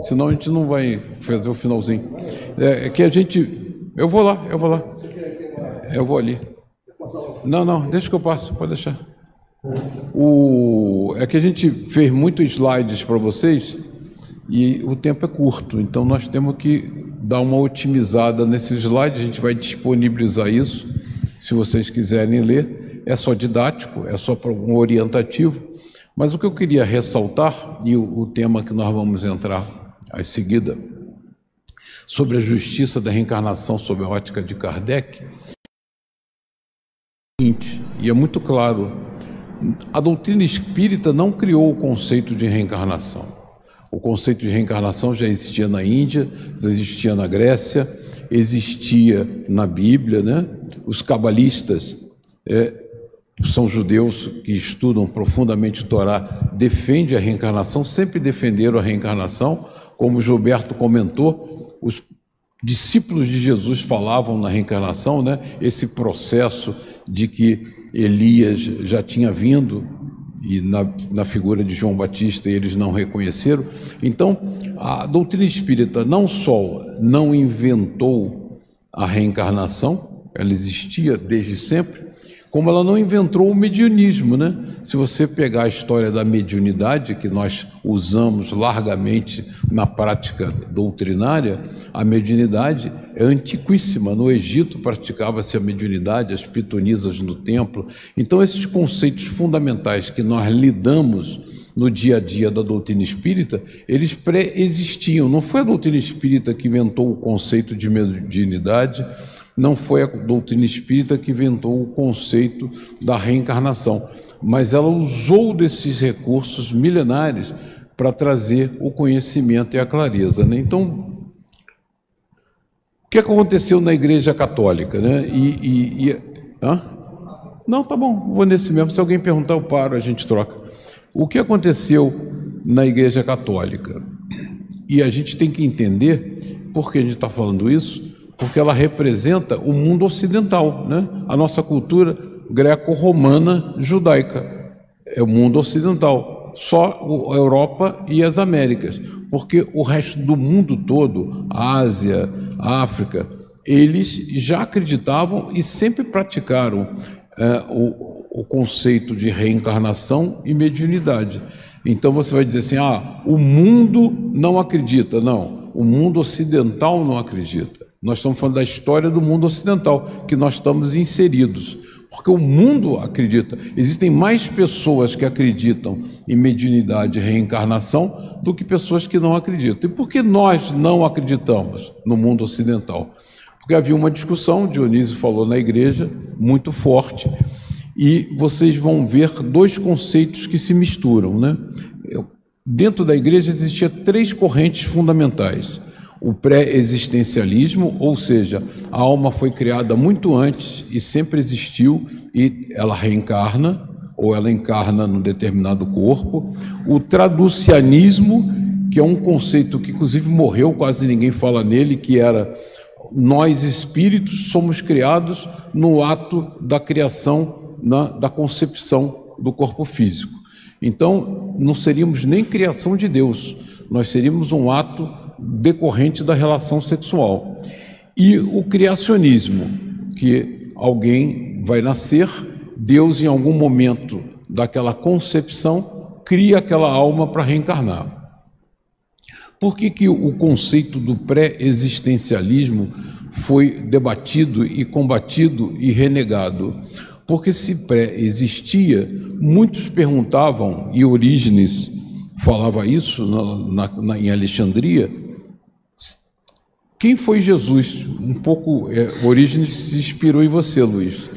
[0.00, 2.14] Senão a gente não vai fazer o finalzinho.
[2.58, 3.90] É, é que a gente.
[3.96, 4.82] Eu vou lá, eu vou lá.
[5.92, 6.40] Eu vou ali.
[7.44, 8.98] Não, não, deixa que eu passo, pode deixar.
[10.14, 13.78] O, é que a gente fez muitos slides para vocês
[14.48, 16.90] e o tempo é curto, então nós temos que
[17.22, 20.92] dar uma otimizada nesse slide, a gente vai disponibilizar isso,
[21.38, 25.60] se vocês quiserem ler, é só didático, é só um orientativo,
[26.16, 30.22] mas o que eu queria ressaltar, e o, o tema que nós vamos entrar à
[30.22, 30.76] seguida,
[32.06, 35.24] sobre a justiça da reencarnação sob a ótica de Kardec,
[37.40, 38.92] e é muito claro,
[39.92, 43.41] a doutrina espírita não criou o conceito de reencarnação.
[43.92, 46.26] O conceito de reencarnação já existia na Índia,
[46.56, 47.86] já existia na Grécia,
[48.30, 50.46] existia na Bíblia, né?
[50.86, 51.94] Os cabalistas
[52.48, 52.72] é,
[53.44, 59.68] são judeus que estudam profundamente o Torá, defendem a reencarnação, sempre defenderam a reencarnação,
[59.98, 62.02] como Gilberto comentou, os
[62.64, 65.38] discípulos de Jesus falavam na reencarnação, né?
[65.60, 66.74] Esse processo
[67.06, 69.86] de que Elias já tinha vindo
[70.42, 73.64] e na, na figura de João Batista eles não reconheceram.
[74.02, 74.38] Então,
[74.76, 78.60] a doutrina espírita não só não inventou
[78.92, 82.02] a reencarnação, ela existia desde sempre,
[82.52, 84.54] como ela não inventou o mediunismo, né?
[84.84, 91.58] Se você pegar a história da mediunidade, que nós usamos largamente na prática doutrinária,
[91.94, 94.14] a mediunidade é antiquíssima.
[94.14, 97.86] No Egito praticava-se a mediunidade, as pitonisas no templo.
[98.14, 101.40] Então, esses conceitos fundamentais que nós lidamos
[101.74, 105.26] no dia a dia da doutrina espírita, eles pré-existiam.
[105.26, 109.06] Não foi a doutrina espírita que inventou o conceito de mediunidade,
[109.56, 114.08] não foi a doutrina espírita que inventou o conceito da reencarnação,
[114.42, 117.52] mas ela usou desses recursos milenares
[117.96, 120.44] para trazer o conhecimento e a clareza.
[120.44, 120.58] Né?
[120.58, 121.20] Então,
[123.04, 125.00] o que aconteceu na Igreja Católica?
[125.00, 125.28] Né?
[125.28, 126.20] E, e, e?
[127.66, 128.90] Não, tá bom, vou nesse mesmo.
[128.90, 130.62] Se alguém perguntar, eu paro, a gente troca.
[131.14, 132.12] O que aconteceu
[132.64, 134.02] na Igreja Católica?
[134.88, 138.11] E a gente tem que entender por que a gente está falando isso,
[138.42, 141.06] porque ela representa o mundo ocidental, né?
[141.28, 142.18] a nossa cultura
[142.50, 144.74] greco-romana judaica.
[145.06, 150.76] É o mundo ocidental, só a Europa e as Américas, porque o resto do mundo
[150.76, 152.28] todo, a Ásia,
[152.58, 153.28] a África,
[153.64, 156.88] eles já acreditavam e sempre praticaram
[157.38, 161.40] é, o, o conceito de reencarnação e mediunidade.
[161.86, 165.20] Então você vai dizer assim: ah, o mundo não acredita.
[165.20, 167.81] Não, o mundo ocidental não acredita.
[168.02, 171.78] Nós estamos falando da história do mundo ocidental, que nós estamos inseridos.
[172.10, 173.56] Porque o mundo acredita.
[173.76, 179.88] Existem mais pessoas que acreditam em mediunidade e reencarnação do que pessoas que não acreditam.
[179.88, 183.14] E por que nós não acreditamos no mundo ocidental?
[183.60, 187.30] Porque havia uma discussão, Dionísio falou na igreja, muito forte,
[187.96, 191.38] e vocês vão ver dois conceitos que se misturam.
[191.38, 191.56] Né?
[192.66, 195.80] Dentro da igreja existia três correntes fundamentais
[196.22, 198.62] o pré-existencialismo, ou seja,
[198.92, 205.04] a alma foi criada muito antes e sempre existiu e ela reencarna ou ela encarna
[205.04, 206.54] num determinado corpo.
[206.86, 208.48] O traducianismo,
[208.92, 212.54] que é um conceito que inclusive morreu, quase ninguém fala nele, que era
[213.10, 220.32] nós espíritos somos criados no ato da criação, na, da concepção do corpo físico.
[220.80, 223.56] Então, não seríamos nem criação de Deus,
[223.90, 227.60] nós seríamos um ato decorrente da relação sexual.
[228.16, 229.66] E o criacionismo,
[230.16, 232.28] que alguém vai nascer,
[232.76, 238.22] Deus, em algum momento daquela concepção, cria aquela alma para reencarnar.
[239.58, 242.92] Por que, que o conceito do pré-existencialismo
[243.30, 246.80] foi debatido e combatido e renegado?
[247.26, 249.08] Porque se pré-existia,
[249.40, 251.90] muitos perguntavam, e Orígenes
[252.44, 255.08] falava isso na, na, na, em Alexandria,
[257.02, 258.06] quem foi Jesus?
[258.20, 261.28] Um pouco, é, Orígenes se inspirou em você, Luiz.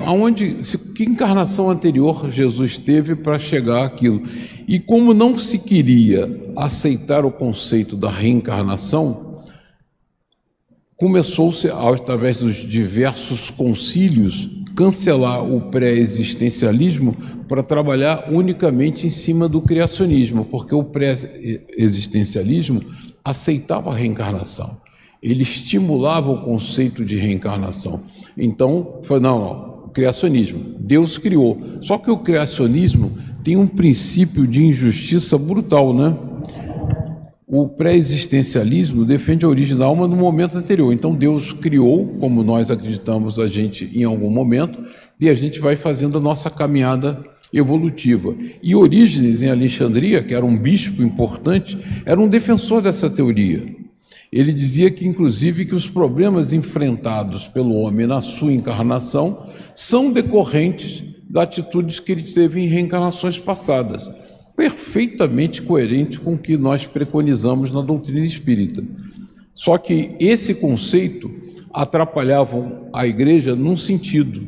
[0.00, 4.24] Aonde, se, que encarnação anterior Jesus teve para chegar àquilo?
[4.66, 9.44] E como não se queria aceitar o conceito da reencarnação,
[10.96, 20.44] começou-se, através dos diversos concílios, cancelar o pré-existencialismo para trabalhar unicamente em cima do criacionismo,
[20.46, 22.82] porque o pré-existencialismo
[23.24, 24.82] aceitava a reencarnação.
[25.24, 28.04] Ele estimulava o conceito de reencarnação.
[28.36, 30.74] Então, foi não, não criacionismo.
[30.78, 31.78] Deus criou.
[31.80, 33.12] Só que o criacionismo
[33.42, 36.14] tem um princípio de injustiça brutal, né?
[37.46, 40.92] O pré-existencialismo defende a origem da alma no momento anterior.
[40.92, 44.84] Então Deus criou, como nós acreditamos a gente em algum momento,
[45.20, 48.34] e a gente vai fazendo a nossa caminhada evolutiva.
[48.60, 53.83] E Orígenes em Alexandria, que era um bispo importante, era um defensor dessa teoria.
[54.32, 61.04] Ele dizia que inclusive que os problemas enfrentados pelo homem na sua encarnação são decorrentes
[61.28, 64.08] das atitudes que ele teve em reencarnações passadas,
[64.56, 68.84] perfeitamente coerente com o que nós preconizamos na doutrina espírita.
[69.52, 71.30] Só que esse conceito
[71.72, 74.46] atrapalhava a igreja num sentido,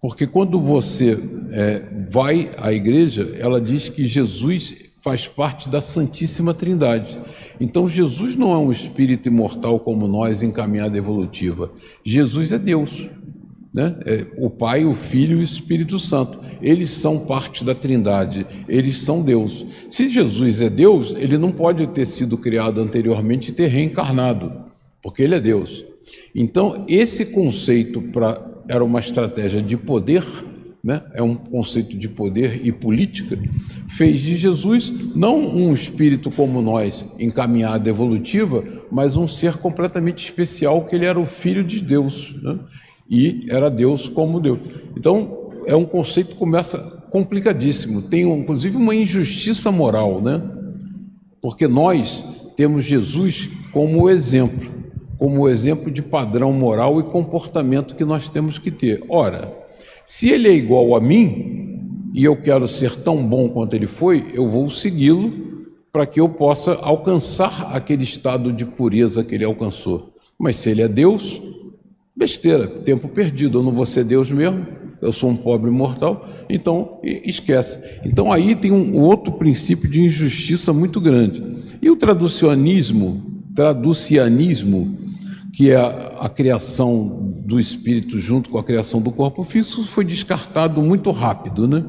[0.00, 1.18] porque quando você
[1.50, 4.74] é, vai à igreja, ela diz que Jesus
[5.04, 7.20] faz parte da Santíssima Trindade.
[7.60, 11.70] Então Jesus não é um espírito imortal como nós, encaminhada evolutiva.
[12.02, 13.06] Jesus é Deus.
[13.72, 13.94] Né?
[14.06, 16.40] É, o Pai, o Filho e o Espírito Santo.
[16.62, 19.66] Eles são parte da Trindade, eles são Deus.
[19.90, 24.52] Se Jesus é Deus, ele não pode ter sido criado anteriormente e ter reencarnado,
[25.02, 25.84] porque ele é Deus.
[26.34, 30.24] Então, esse conceito pra, era uma estratégia de poder,
[30.84, 31.02] né?
[31.14, 33.38] é um conceito de poder e política,
[33.88, 38.62] fez de Jesus não um espírito como nós, encaminhado evolutiva,
[38.92, 42.36] mas um ser completamente especial, que ele era o Filho de Deus.
[42.42, 42.58] Né?
[43.08, 44.58] e era Deus como Deus.
[44.96, 46.78] Então, é um conceito que começa
[47.10, 48.02] complicadíssimo.
[48.08, 50.42] Tem, inclusive, uma injustiça moral, né?
[51.40, 52.24] Porque nós
[52.56, 54.68] temos Jesus como exemplo,
[55.18, 59.04] como exemplo de padrão moral e comportamento que nós temos que ter.
[59.08, 59.52] Ora,
[60.04, 64.30] se ele é igual a mim e eu quero ser tão bom quanto ele foi,
[64.34, 65.32] eu vou segui-lo
[65.92, 70.14] para que eu possa alcançar aquele estado de pureza que ele alcançou.
[70.38, 71.40] Mas se ele é Deus,
[72.16, 73.58] Besteira, tempo perdido.
[73.58, 74.64] Eu não vou ser Deus mesmo,
[75.02, 77.82] eu sou um pobre mortal, então esquece.
[78.04, 81.42] Então aí tem um outro princípio de injustiça muito grande.
[81.82, 84.96] E o traducionismo, traducianismo,
[85.54, 90.04] que é a, a criação do espírito junto com a criação do corpo físico, foi
[90.04, 91.84] descartado muito rápido, né?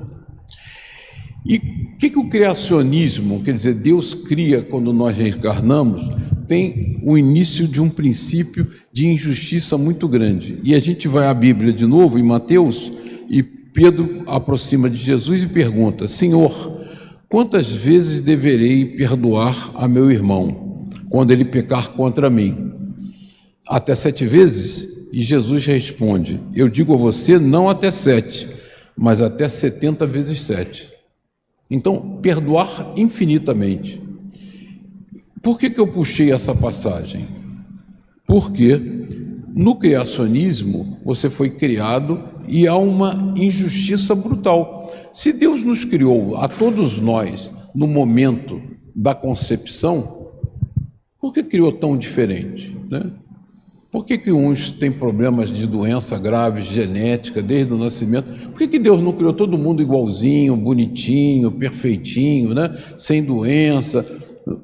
[1.45, 6.07] E o que, que o criacionismo, quer dizer, Deus cria quando nós reencarnamos,
[6.47, 10.59] tem o início de um princípio de injustiça muito grande.
[10.63, 12.91] E a gente vai à Bíblia de novo, em Mateus,
[13.29, 16.81] e Pedro aproxima de Jesus e pergunta: Senhor,
[17.29, 22.74] quantas vezes deverei perdoar a meu irmão quando ele pecar contra mim?
[23.67, 25.09] Até sete vezes?
[25.11, 28.47] E Jesus responde: Eu digo a você, não até sete,
[28.95, 30.91] mas até setenta vezes sete.
[31.69, 34.01] Então, perdoar infinitamente.
[35.41, 37.27] Por que, que eu puxei essa passagem?
[38.25, 39.05] Porque
[39.55, 44.91] no criacionismo você foi criado e há uma injustiça brutal.
[45.11, 48.61] Se Deus nos criou a todos nós no momento
[48.95, 50.29] da concepção,
[51.19, 52.75] por que criou tão diferente?
[52.89, 53.11] Né?
[53.95, 58.27] Por que, que uns têm problemas de doença grave, genética, desde o nascimento?
[58.49, 62.77] Por que, que Deus não criou todo mundo igualzinho, bonitinho, perfeitinho, né?
[62.97, 64.05] sem doença?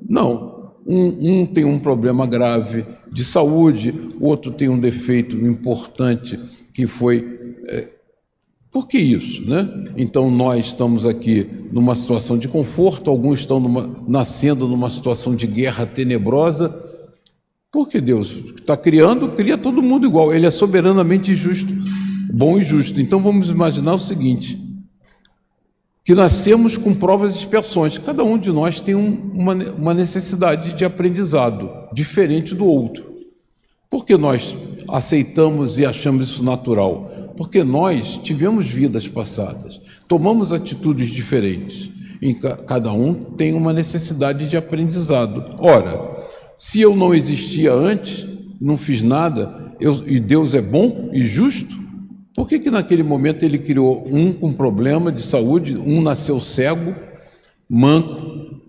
[0.05, 6.37] Não, um, um, tem um problema grave de saúde, outro tem um defeito importante
[6.73, 7.55] que foi.
[7.67, 7.87] É,
[8.69, 9.49] por que isso?
[9.49, 9.93] Né?
[9.95, 15.47] Então, nós estamos aqui numa situação de conforto, alguns estão numa, nascendo numa situação de
[15.47, 16.80] guerra tenebrosa.
[17.71, 21.73] Por que Deus está criando, cria todo mundo igual, Ele é soberanamente justo,
[22.33, 22.99] bom e justo.
[22.99, 24.59] Então, vamos imaginar o seguinte:
[26.03, 27.97] que nascemos com provas e expiações.
[27.97, 33.11] Cada um de nós tem um, uma, uma necessidade de aprendizado diferente do outro.
[33.89, 34.57] Por que nós
[34.89, 37.33] aceitamos e achamos isso natural?
[37.37, 41.89] Porque nós tivemos vidas passadas, tomamos atitudes diferentes.
[42.21, 45.55] E cada um tem uma necessidade de aprendizado.
[45.57, 46.10] Ora,
[46.63, 48.23] se eu não existia antes,
[48.61, 51.75] não fiz nada, eu, e Deus é bom e justo,
[52.35, 56.93] por que, que naquele momento ele criou um com problema de saúde, um nasceu cego,
[57.67, 58.61] manco,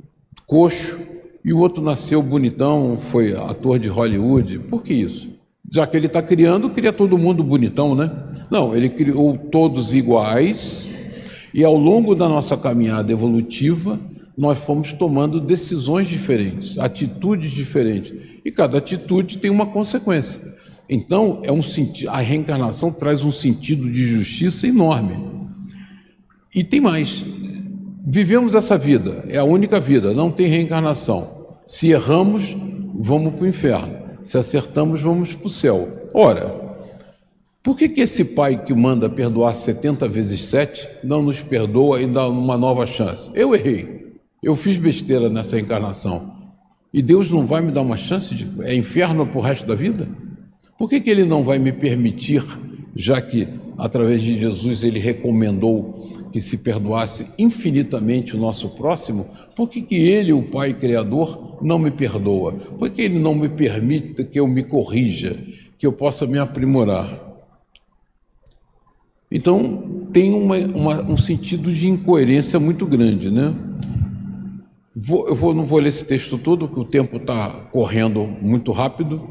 [0.47, 0.99] coxo,
[1.45, 4.61] e o outro nasceu bonitão, foi ator de Hollywood?
[4.61, 5.29] Por que isso?
[5.71, 8.11] Já que ele está criando, cria todo mundo bonitão, né?
[8.51, 10.89] Não, ele criou todos iguais,
[11.53, 14.01] e ao longo da nossa caminhada evolutiva,
[14.37, 18.13] nós fomos tomando decisões diferentes, atitudes diferentes,
[18.45, 20.41] e cada atitude tem uma consequência.
[20.89, 21.61] Então, é um
[22.09, 25.19] a reencarnação traz um sentido de justiça enorme.
[26.55, 27.25] E tem mais.
[28.05, 31.57] Vivemos essa vida, é a única vida, não tem reencarnação.
[31.65, 32.57] Se erramos,
[32.95, 34.03] vamos para o inferno.
[34.23, 36.03] Se acertamos, vamos para o céu.
[36.13, 36.61] Ora,
[37.63, 42.07] por que, que esse pai que manda perdoar 70 vezes 7 não nos perdoa e
[42.07, 43.31] dá uma nova chance?
[43.35, 44.02] Eu errei.
[44.43, 46.33] Eu fiz besteira nessa encarnação.
[46.93, 48.49] E Deus não vai me dar uma chance de.
[48.63, 50.09] É inferno para o resto da vida?
[50.77, 52.45] Por que, que Ele não vai me permitir,
[52.97, 53.47] já que
[53.79, 59.31] através de Jesus Ele recomendou que se perdoasse infinitamente o nosso próximo?
[59.55, 62.53] Por que, que Ele, o Pai Criador, não me perdoa?
[62.53, 65.39] Por que Ele não me permite que eu me corrija,
[65.79, 67.31] que eu possa me aprimorar?
[69.31, 73.55] Então, tem uma, uma, um sentido de incoerência muito grande, né?
[74.95, 78.73] Vou, eu vou, não vou ler esse texto todo, porque o tempo está correndo muito
[78.73, 79.27] rápido,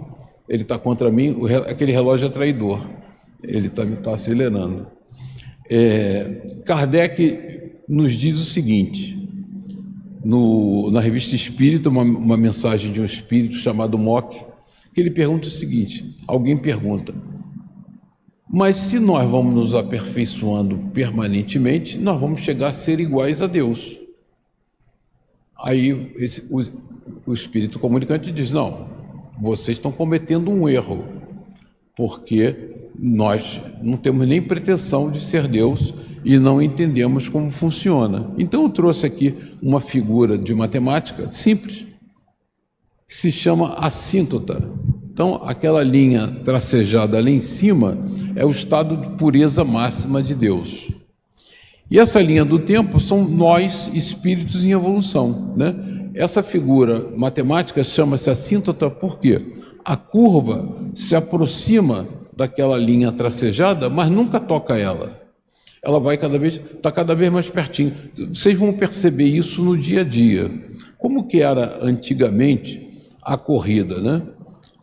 [0.49, 2.89] ele está contra mim, o, aquele relógio é traidor,
[3.43, 4.87] ele está tá acelerando.
[5.69, 9.17] É, Kardec nos diz o seguinte,
[10.23, 14.43] no, na revista Espírita, uma, uma mensagem de um espírito chamado Mock,
[14.93, 17.13] que ele pergunta o seguinte: alguém pergunta,
[18.51, 24.00] mas se nós vamos nos aperfeiçoando permanentemente, nós vamos chegar a ser iguais a Deus.
[25.63, 26.61] Aí esse, o,
[27.25, 28.87] o espírito comunicante diz: não,
[29.39, 31.05] vocês estão cometendo um erro,
[31.95, 35.93] porque nós não temos nem pretensão de ser Deus
[36.23, 38.31] e não entendemos como funciona.
[38.37, 41.85] Então eu trouxe aqui uma figura de matemática simples,
[43.07, 44.69] que se chama assíntota.
[45.11, 47.97] Então, aquela linha tracejada ali em cima
[48.35, 50.89] é o estado de pureza máxima de Deus.
[51.91, 55.53] E essa linha do tempo são nós, espíritos em evolução.
[55.57, 55.75] Né?
[56.15, 64.39] Essa figura matemática chama-se assíntota porque a curva se aproxima daquela linha tracejada, mas nunca
[64.39, 65.19] toca ela.
[65.83, 67.93] Ela vai cada vez, está cada vez mais pertinho.
[68.33, 70.49] Vocês vão perceber isso no dia a dia.
[70.97, 72.87] Como que era antigamente
[73.21, 74.21] a corrida, né?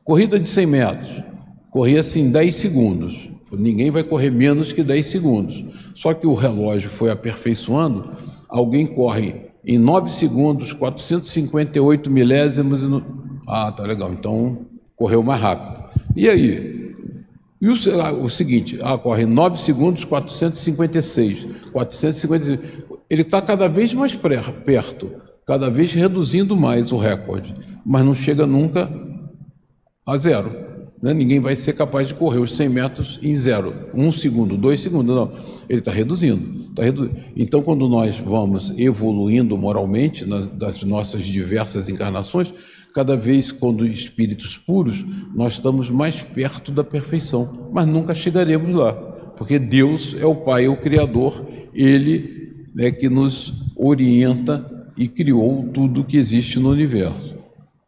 [0.04, 1.22] Corrida de 100 metros.
[1.70, 3.30] Corria-se em 10 segundos.
[3.52, 5.64] Ninguém vai correr menos que 10 segundos.
[5.94, 8.10] Só que o relógio foi aperfeiçoando,
[8.48, 12.82] alguém corre em 9 segundos, 458 milésimos.
[12.82, 13.02] No...
[13.46, 15.90] Ah, tá legal, então correu mais rápido.
[16.14, 16.78] E aí?
[17.60, 21.46] E o, ah, o seguinte, ah, corre 9 segundos, 456.
[21.72, 22.58] 456.
[23.10, 25.10] Ele está cada vez mais perto,
[25.46, 28.90] cada vez reduzindo mais o recorde, mas não chega nunca
[30.06, 30.67] a zero.
[31.02, 31.14] Né?
[31.14, 35.14] Ninguém vai ser capaz de correr os 100 metros em zero, um segundo, dois segundos,
[35.14, 35.32] não.
[35.68, 37.16] Ele está reduzindo, tá reduzindo.
[37.36, 42.52] Então, quando nós vamos evoluindo moralmente nas das nossas diversas encarnações,
[42.94, 48.92] cada vez quando espíritos puros, nós estamos mais perto da perfeição, mas nunca chegaremos lá,
[49.36, 55.68] porque Deus é o Pai, é o Criador, Ele é que nos orienta e criou
[55.72, 57.37] tudo que existe no universo.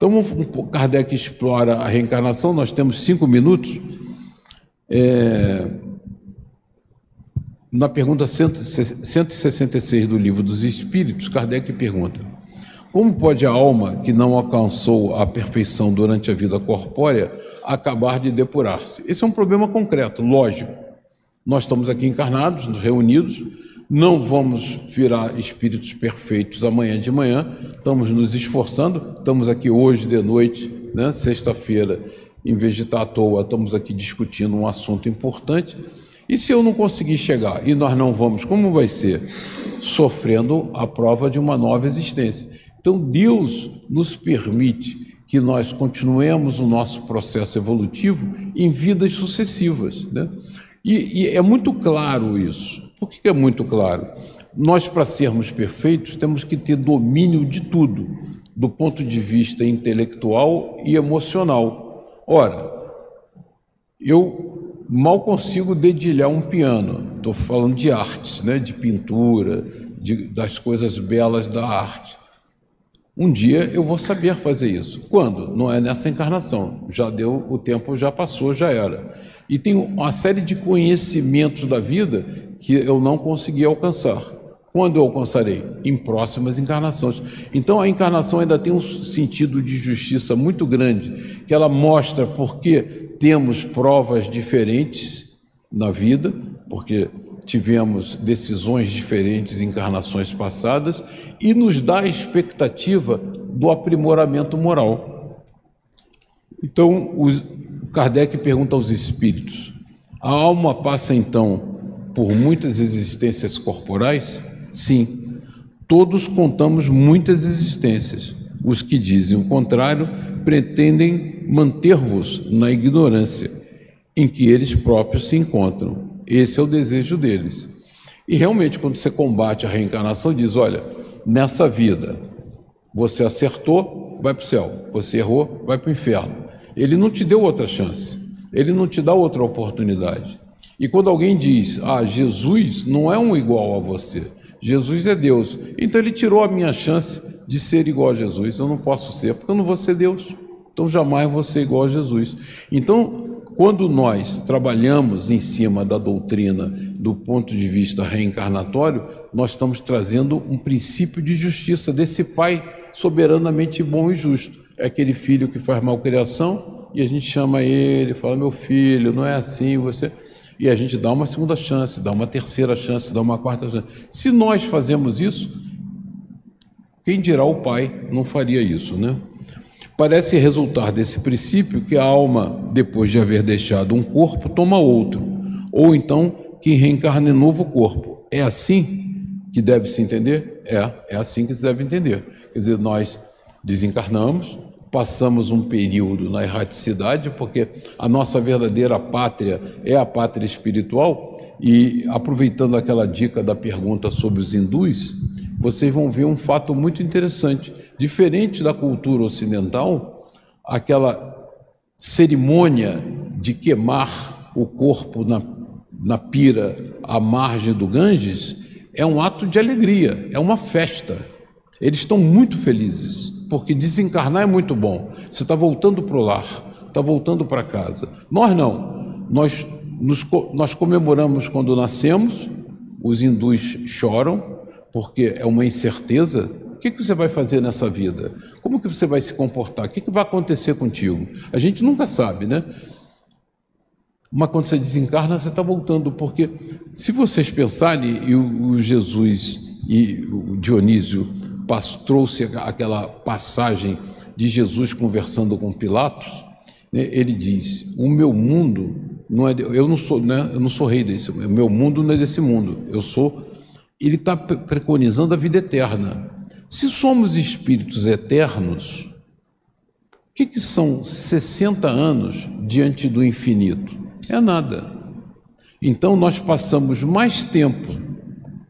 [0.03, 0.23] Então,
[0.73, 3.79] Kardec explora a reencarnação, nós temos cinco minutos.
[4.89, 5.69] É,
[7.71, 12.19] na pergunta 166 do Livro dos Espíritos, Kardec pergunta:
[12.91, 17.31] Como pode a alma que não alcançou a perfeição durante a vida corpórea
[17.63, 19.05] acabar de depurar-se?
[19.07, 20.73] Esse é um problema concreto, lógico.
[21.45, 23.45] Nós estamos aqui encarnados, reunidos,
[23.91, 30.23] não vamos virar espíritos perfeitos amanhã de manhã, estamos nos esforçando, estamos aqui hoje de
[30.23, 32.01] noite, né, sexta-feira,
[32.45, 35.77] em vez de estar à toa, estamos aqui discutindo um assunto importante.
[36.29, 39.29] E se eu não conseguir chegar e nós não vamos, como vai ser?
[39.81, 42.49] Sofrendo a prova de uma nova existência.
[42.81, 50.05] Então Deus nos permite que nós continuemos o nosso processo evolutivo em vidas sucessivas.
[50.13, 50.31] Né?
[50.85, 52.90] E, e é muito claro isso.
[53.01, 54.07] Por que é muito claro?
[54.55, 58.07] Nós, para sermos perfeitos, temos que ter domínio de tudo,
[58.55, 62.23] do ponto de vista intelectual e emocional.
[62.27, 62.71] Ora,
[63.99, 69.65] eu mal consigo dedilhar um piano, estou falando de artes, né, de pintura,
[69.99, 72.19] de, das coisas belas da arte.
[73.17, 75.01] Um dia eu vou saber fazer isso.
[75.09, 75.57] Quando?
[75.57, 76.87] Não é nessa encarnação.
[76.91, 79.15] Já deu, o tempo já passou, já era.
[79.49, 84.23] E tem uma série de conhecimentos da vida que eu não consegui alcançar.
[84.73, 85.65] Quando eu alcançarei?
[85.85, 87.21] Em próximas encarnações.
[87.53, 92.83] Então a encarnação ainda tem um sentido de justiça muito grande, que ela mostra porque
[93.19, 95.41] temos provas diferentes
[95.73, 96.33] na vida,
[96.69, 97.11] porque
[97.45, 101.03] tivemos decisões diferentes em encarnações passadas
[101.41, 105.45] e nos dá a expectativa do aprimoramento moral.
[106.63, 107.43] Então, os,
[107.93, 109.75] Kardec pergunta aos espíritos:
[110.21, 111.70] a alma passa então
[112.15, 114.43] por muitas existências corporais?
[114.73, 115.41] Sim,
[115.87, 118.35] todos contamos muitas existências.
[118.65, 120.09] Os que dizem o contrário
[120.45, 123.51] pretendem manter-vos na ignorância
[124.17, 126.11] em que eles próprios se encontram.
[126.27, 127.69] Esse é o desejo deles.
[128.29, 130.85] E realmente, quando você combate a reencarnação, diz: olha,
[131.27, 132.17] nessa vida,
[132.95, 136.35] você acertou, vai para o céu, você errou, vai para o inferno.
[136.77, 138.19] Ele não te deu outra chance,
[138.53, 140.39] ele não te dá outra oportunidade.
[140.81, 145.59] E quando alguém diz: ah, Jesus não é um igual a você, Jesus é Deus,
[145.79, 148.59] então ele tirou a minha chance de ser igual a Jesus.
[148.59, 150.35] Eu não posso ser, porque eu não vou ser Deus.
[150.73, 152.37] Então jamais vou ser igual a Jesus.
[152.73, 156.69] Então, quando nós trabalhamos em cima da doutrina
[156.99, 159.05] do ponto de vista reencarnatório,
[159.35, 162.63] nós estamos trazendo um princípio de justiça desse pai
[162.93, 164.59] soberanamente bom e justo.
[164.79, 169.27] É aquele filho que faz malcriação e a gente chama ele, fala: meu filho, não
[169.27, 170.11] é assim, você.
[170.61, 173.87] E a gente dá uma segunda chance, dá uma terceira chance, dá uma quarta chance.
[174.11, 175.51] Se nós fazemos isso,
[177.03, 179.17] quem dirá o pai não faria isso, né?
[179.97, 185.23] Parece resultar desse princípio que a alma, depois de haver deixado um corpo, toma outro,
[185.73, 188.27] ou então que reencarna em novo corpo.
[188.31, 190.61] É assim que deve se entender?
[190.67, 192.23] É, é assim que se deve entender.
[192.53, 193.19] Quer dizer, nós
[193.65, 194.59] desencarnamos,
[194.91, 197.69] passamos um período na erraticidade, porque
[197.99, 204.41] a nossa verdadeira pátria é a pátria espiritual, e aproveitando aquela dica da pergunta sobre
[204.41, 205.15] os hindus,
[205.59, 207.73] vocês vão ver um fato muito interessante.
[207.99, 210.33] Diferente da cultura ocidental,
[210.65, 211.37] aquela
[211.99, 213.03] cerimônia
[213.37, 215.43] de queimar o corpo na,
[216.03, 218.57] na pira à margem do Ganges
[218.95, 221.19] é um ato de alegria, é uma festa.
[221.81, 225.11] Eles estão muito felizes, porque desencarnar é muito bom.
[225.31, 226.47] Você está voltando para o lar,
[226.87, 228.07] está voltando para casa.
[228.31, 229.27] Nós não.
[229.29, 229.67] Nós,
[230.01, 232.49] nos, nós comemoramos quando nascemos,
[233.03, 234.61] os hindus choram,
[234.93, 236.49] porque é uma incerteza
[236.81, 238.33] o que, que você vai fazer nessa vida?
[238.63, 239.85] Como que você vai se comportar?
[239.85, 241.29] O que, que vai acontecer contigo?
[241.53, 242.65] A gente nunca sabe, né?
[244.33, 246.49] Mas quando você desencarna, você está voltando, porque
[246.95, 251.29] se vocês pensarem, e o Jesus e o Dionísio
[252.05, 253.99] trouxe aquela passagem
[254.37, 256.45] de Jesus conversando com Pilatos,
[256.93, 258.97] né, ele diz: O meu mundo
[259.29, 262.15] não é, eu não sou, né, eu não sou rei desse, o meu mundo não
[262.15, 262.87] é desse mundo.
[262.89, 263.49] Eu sou.
[264.01, 266.31] Ele está preconizando a vida eterna.
[266.69, 269.07] Se somos espíritos eternos,
[270.13, 273.95] o que, que são 60 anos diante do infinito?
[274.29, 274.91] É nada.
[275.83, 277.95] Então nós passamos mais tempo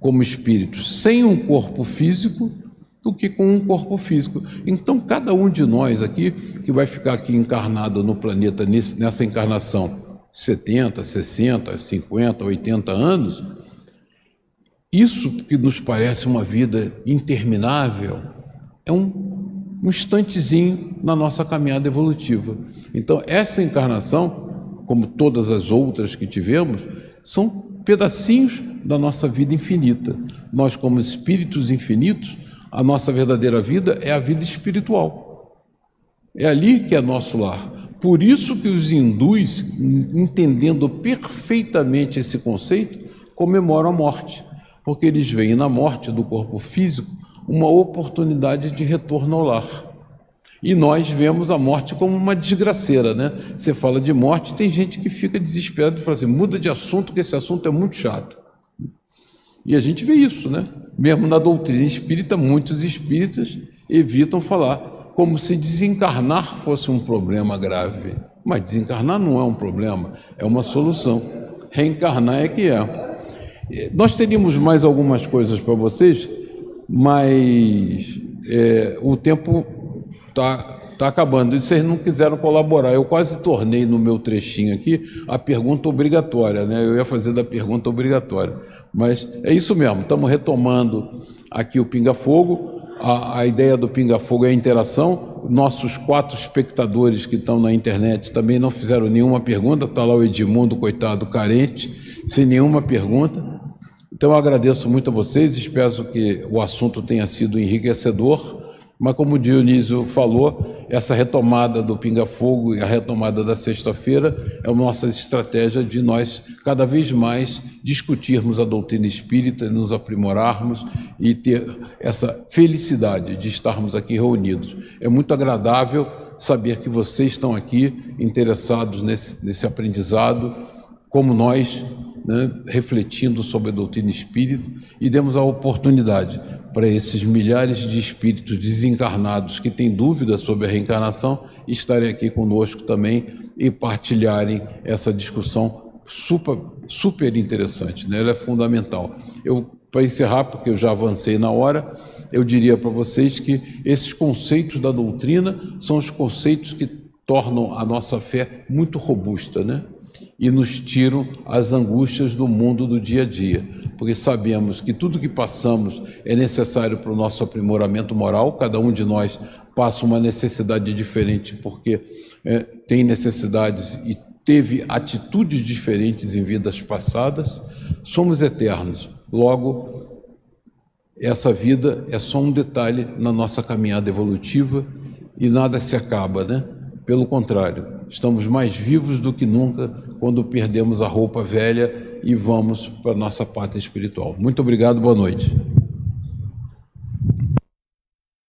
[0.01, 2.51] como espíritos sem um corpo físico
[3.03, 4.42] do que com um corpo físico.
[4.66, 10.20] Então, cada um de nós aqui, que vai ficar aqui encarnado no planeta nessa encarnação,
[10.32, 13.42] 70, 60, 50, 80 anos,
[14.92, 18.20] isso que nos parece uma vida interminável
[18.84, 22.57] é um, um instantezinho na nossa caminhada evolutiva.
[22.92, 26.82] Então, essa encarnação, como todas as outras que tivemos,
[27.22, 27.48] são
[27.84, 30.16] pedacinhos da nossa vida infinita.
[30.53, 32.36] Nós, como espíritos infinitos,
[32.70, 35.56] a nossa verdadeira vida é a vida espiritual.
[36.36, 37.70] É ali que é nosso lar.
[38.00, 39.60] Por isso que os hindus,
[40.14, 42.98] entendendo perfeitamente esse conceito,
[43.34, 44.44] comemoram a morte
[44.84, 47.08] porque eles veem na morte do corpo físico
[47.46, 49.84] uma oportunidade de retorno ao lar.
[50.62, 53.32] E nós vemos a morte como uma desgraceira, né?
[53.56, 57.12] Você fala de morte, tem gente que fica desesperada e fala assim: muda de assunto,
[57.12, 58.36] que esse assunto é muito chato.
[59.64, 60.66] E a gente vê isso, né?
[60.98, 63.58] Mesmo na doutrina espírita, muitos espíritas
[63.88, 68.14] evitam falar como se desencarnar fosse um problema grave.
[68.44, 71.22] Mas desencarnar não é um problema, é uma solução.
[71.70, 73.90] Reencarnar é que é.
[73.92, 76.28] Nós teríamos mais algumas coisas para vocês,
[76.88, 79.64] mas é, o tempo
[80.28, 81.54] está tá acabando.
[81.54, 82.92] E vocês não quiseram colaborar.
[82.92, 86.84] Eu quase tornei no meu trechinho aqui a pergunta obrigatória, né?
[86.84, 88.54] Eu ia fazer da pergunta obrigatória.
[88.93, 91.09] Mas é isso mesmo, estamos retomando
[91.51, 92.80] aqui o Pinga Fogo.
[92.99, 95.47] A, a ideia do Pinga Fogo é a interação.
[95.49, 99.86] Nossos quatro espectadores que estão na internet também não fizeram nenhuma pergunta.
[99.86, 101.91] Está lá o Edmundo, coitado, carente,
[102.26, 103.61] sem nenhuma pergunta.
[104.12, 108.69] Então, eu agradeço muito a vocês, espero que o assunto tenha sido enriquecedor,
[109.01, 114.61] mas como o Dionísio falou, essa retomada do Pinga Fogo e a retomada da sexta-feira
[114.62, 120.84] é a nossa estratégia de nós cada vez mais discutirmos a doutrina espírita, nos aprimorarmos
[121.18, 121.66] e ter
[121.98, 124.76] essa felicidade de estarmos aqui reunidos.
[125.01, 130.55] É muito agradável saber que vocês estão aqui interessados nesse, nesse aprendizado,
[131.09, 131.82] como nós
[132.30, 134.70] né, refletindo sobre a doutrina espírita
[135.00, 136.40] e demos a oportunidade
[136.72, 142.84] para esses milhares de espíritos desencarnados que têm dúvidas sobre a reencarnação estarem aqui conosco
[142.84, 146.56] também e partilharem essa discussão super,
[146.86, 148.20] super interessante, né?
[148.20, 149.16] ela é fundamental.
[149.44, 151.98] Eu, para encerrar, porque eu já avancei na hora,
[152.30, 156.86] eu diria para vocês que esses conceitos da doutrina são os conceitos que
[157.26, 159.82] tornam a nossa fé muito robusta, né?
[160.41, 163.62] E nos tiram as angústias do mundo do dia a dia,
[163.99, 168.91] porque sabemos que tudo que passamos é necessário para o nosso aprimoramento moral, cada um
[168.91, 169.38] de nós
[169.76, 172.01] passa uma necessidade diferente porque
[172.43, 177.61] é, tem necessidades e teve atitudes diferentes em vidas passadas,
[178.03, 180.24] somos eternos, logo,
[181.20, 184.86] essa vida é só um detalhe na nossa caminhada evolutiva
[185.36, 186.64] e nada se acaba, né?
[187.05, 191.92] Pelo contrário, estamos mais vivos do que nunca quando perdemos a roupa velha
[192.22, 194.36] e vamos para a nossa pátria espiritual.
[194.38, 195.50] Muito obrigado, boa noite.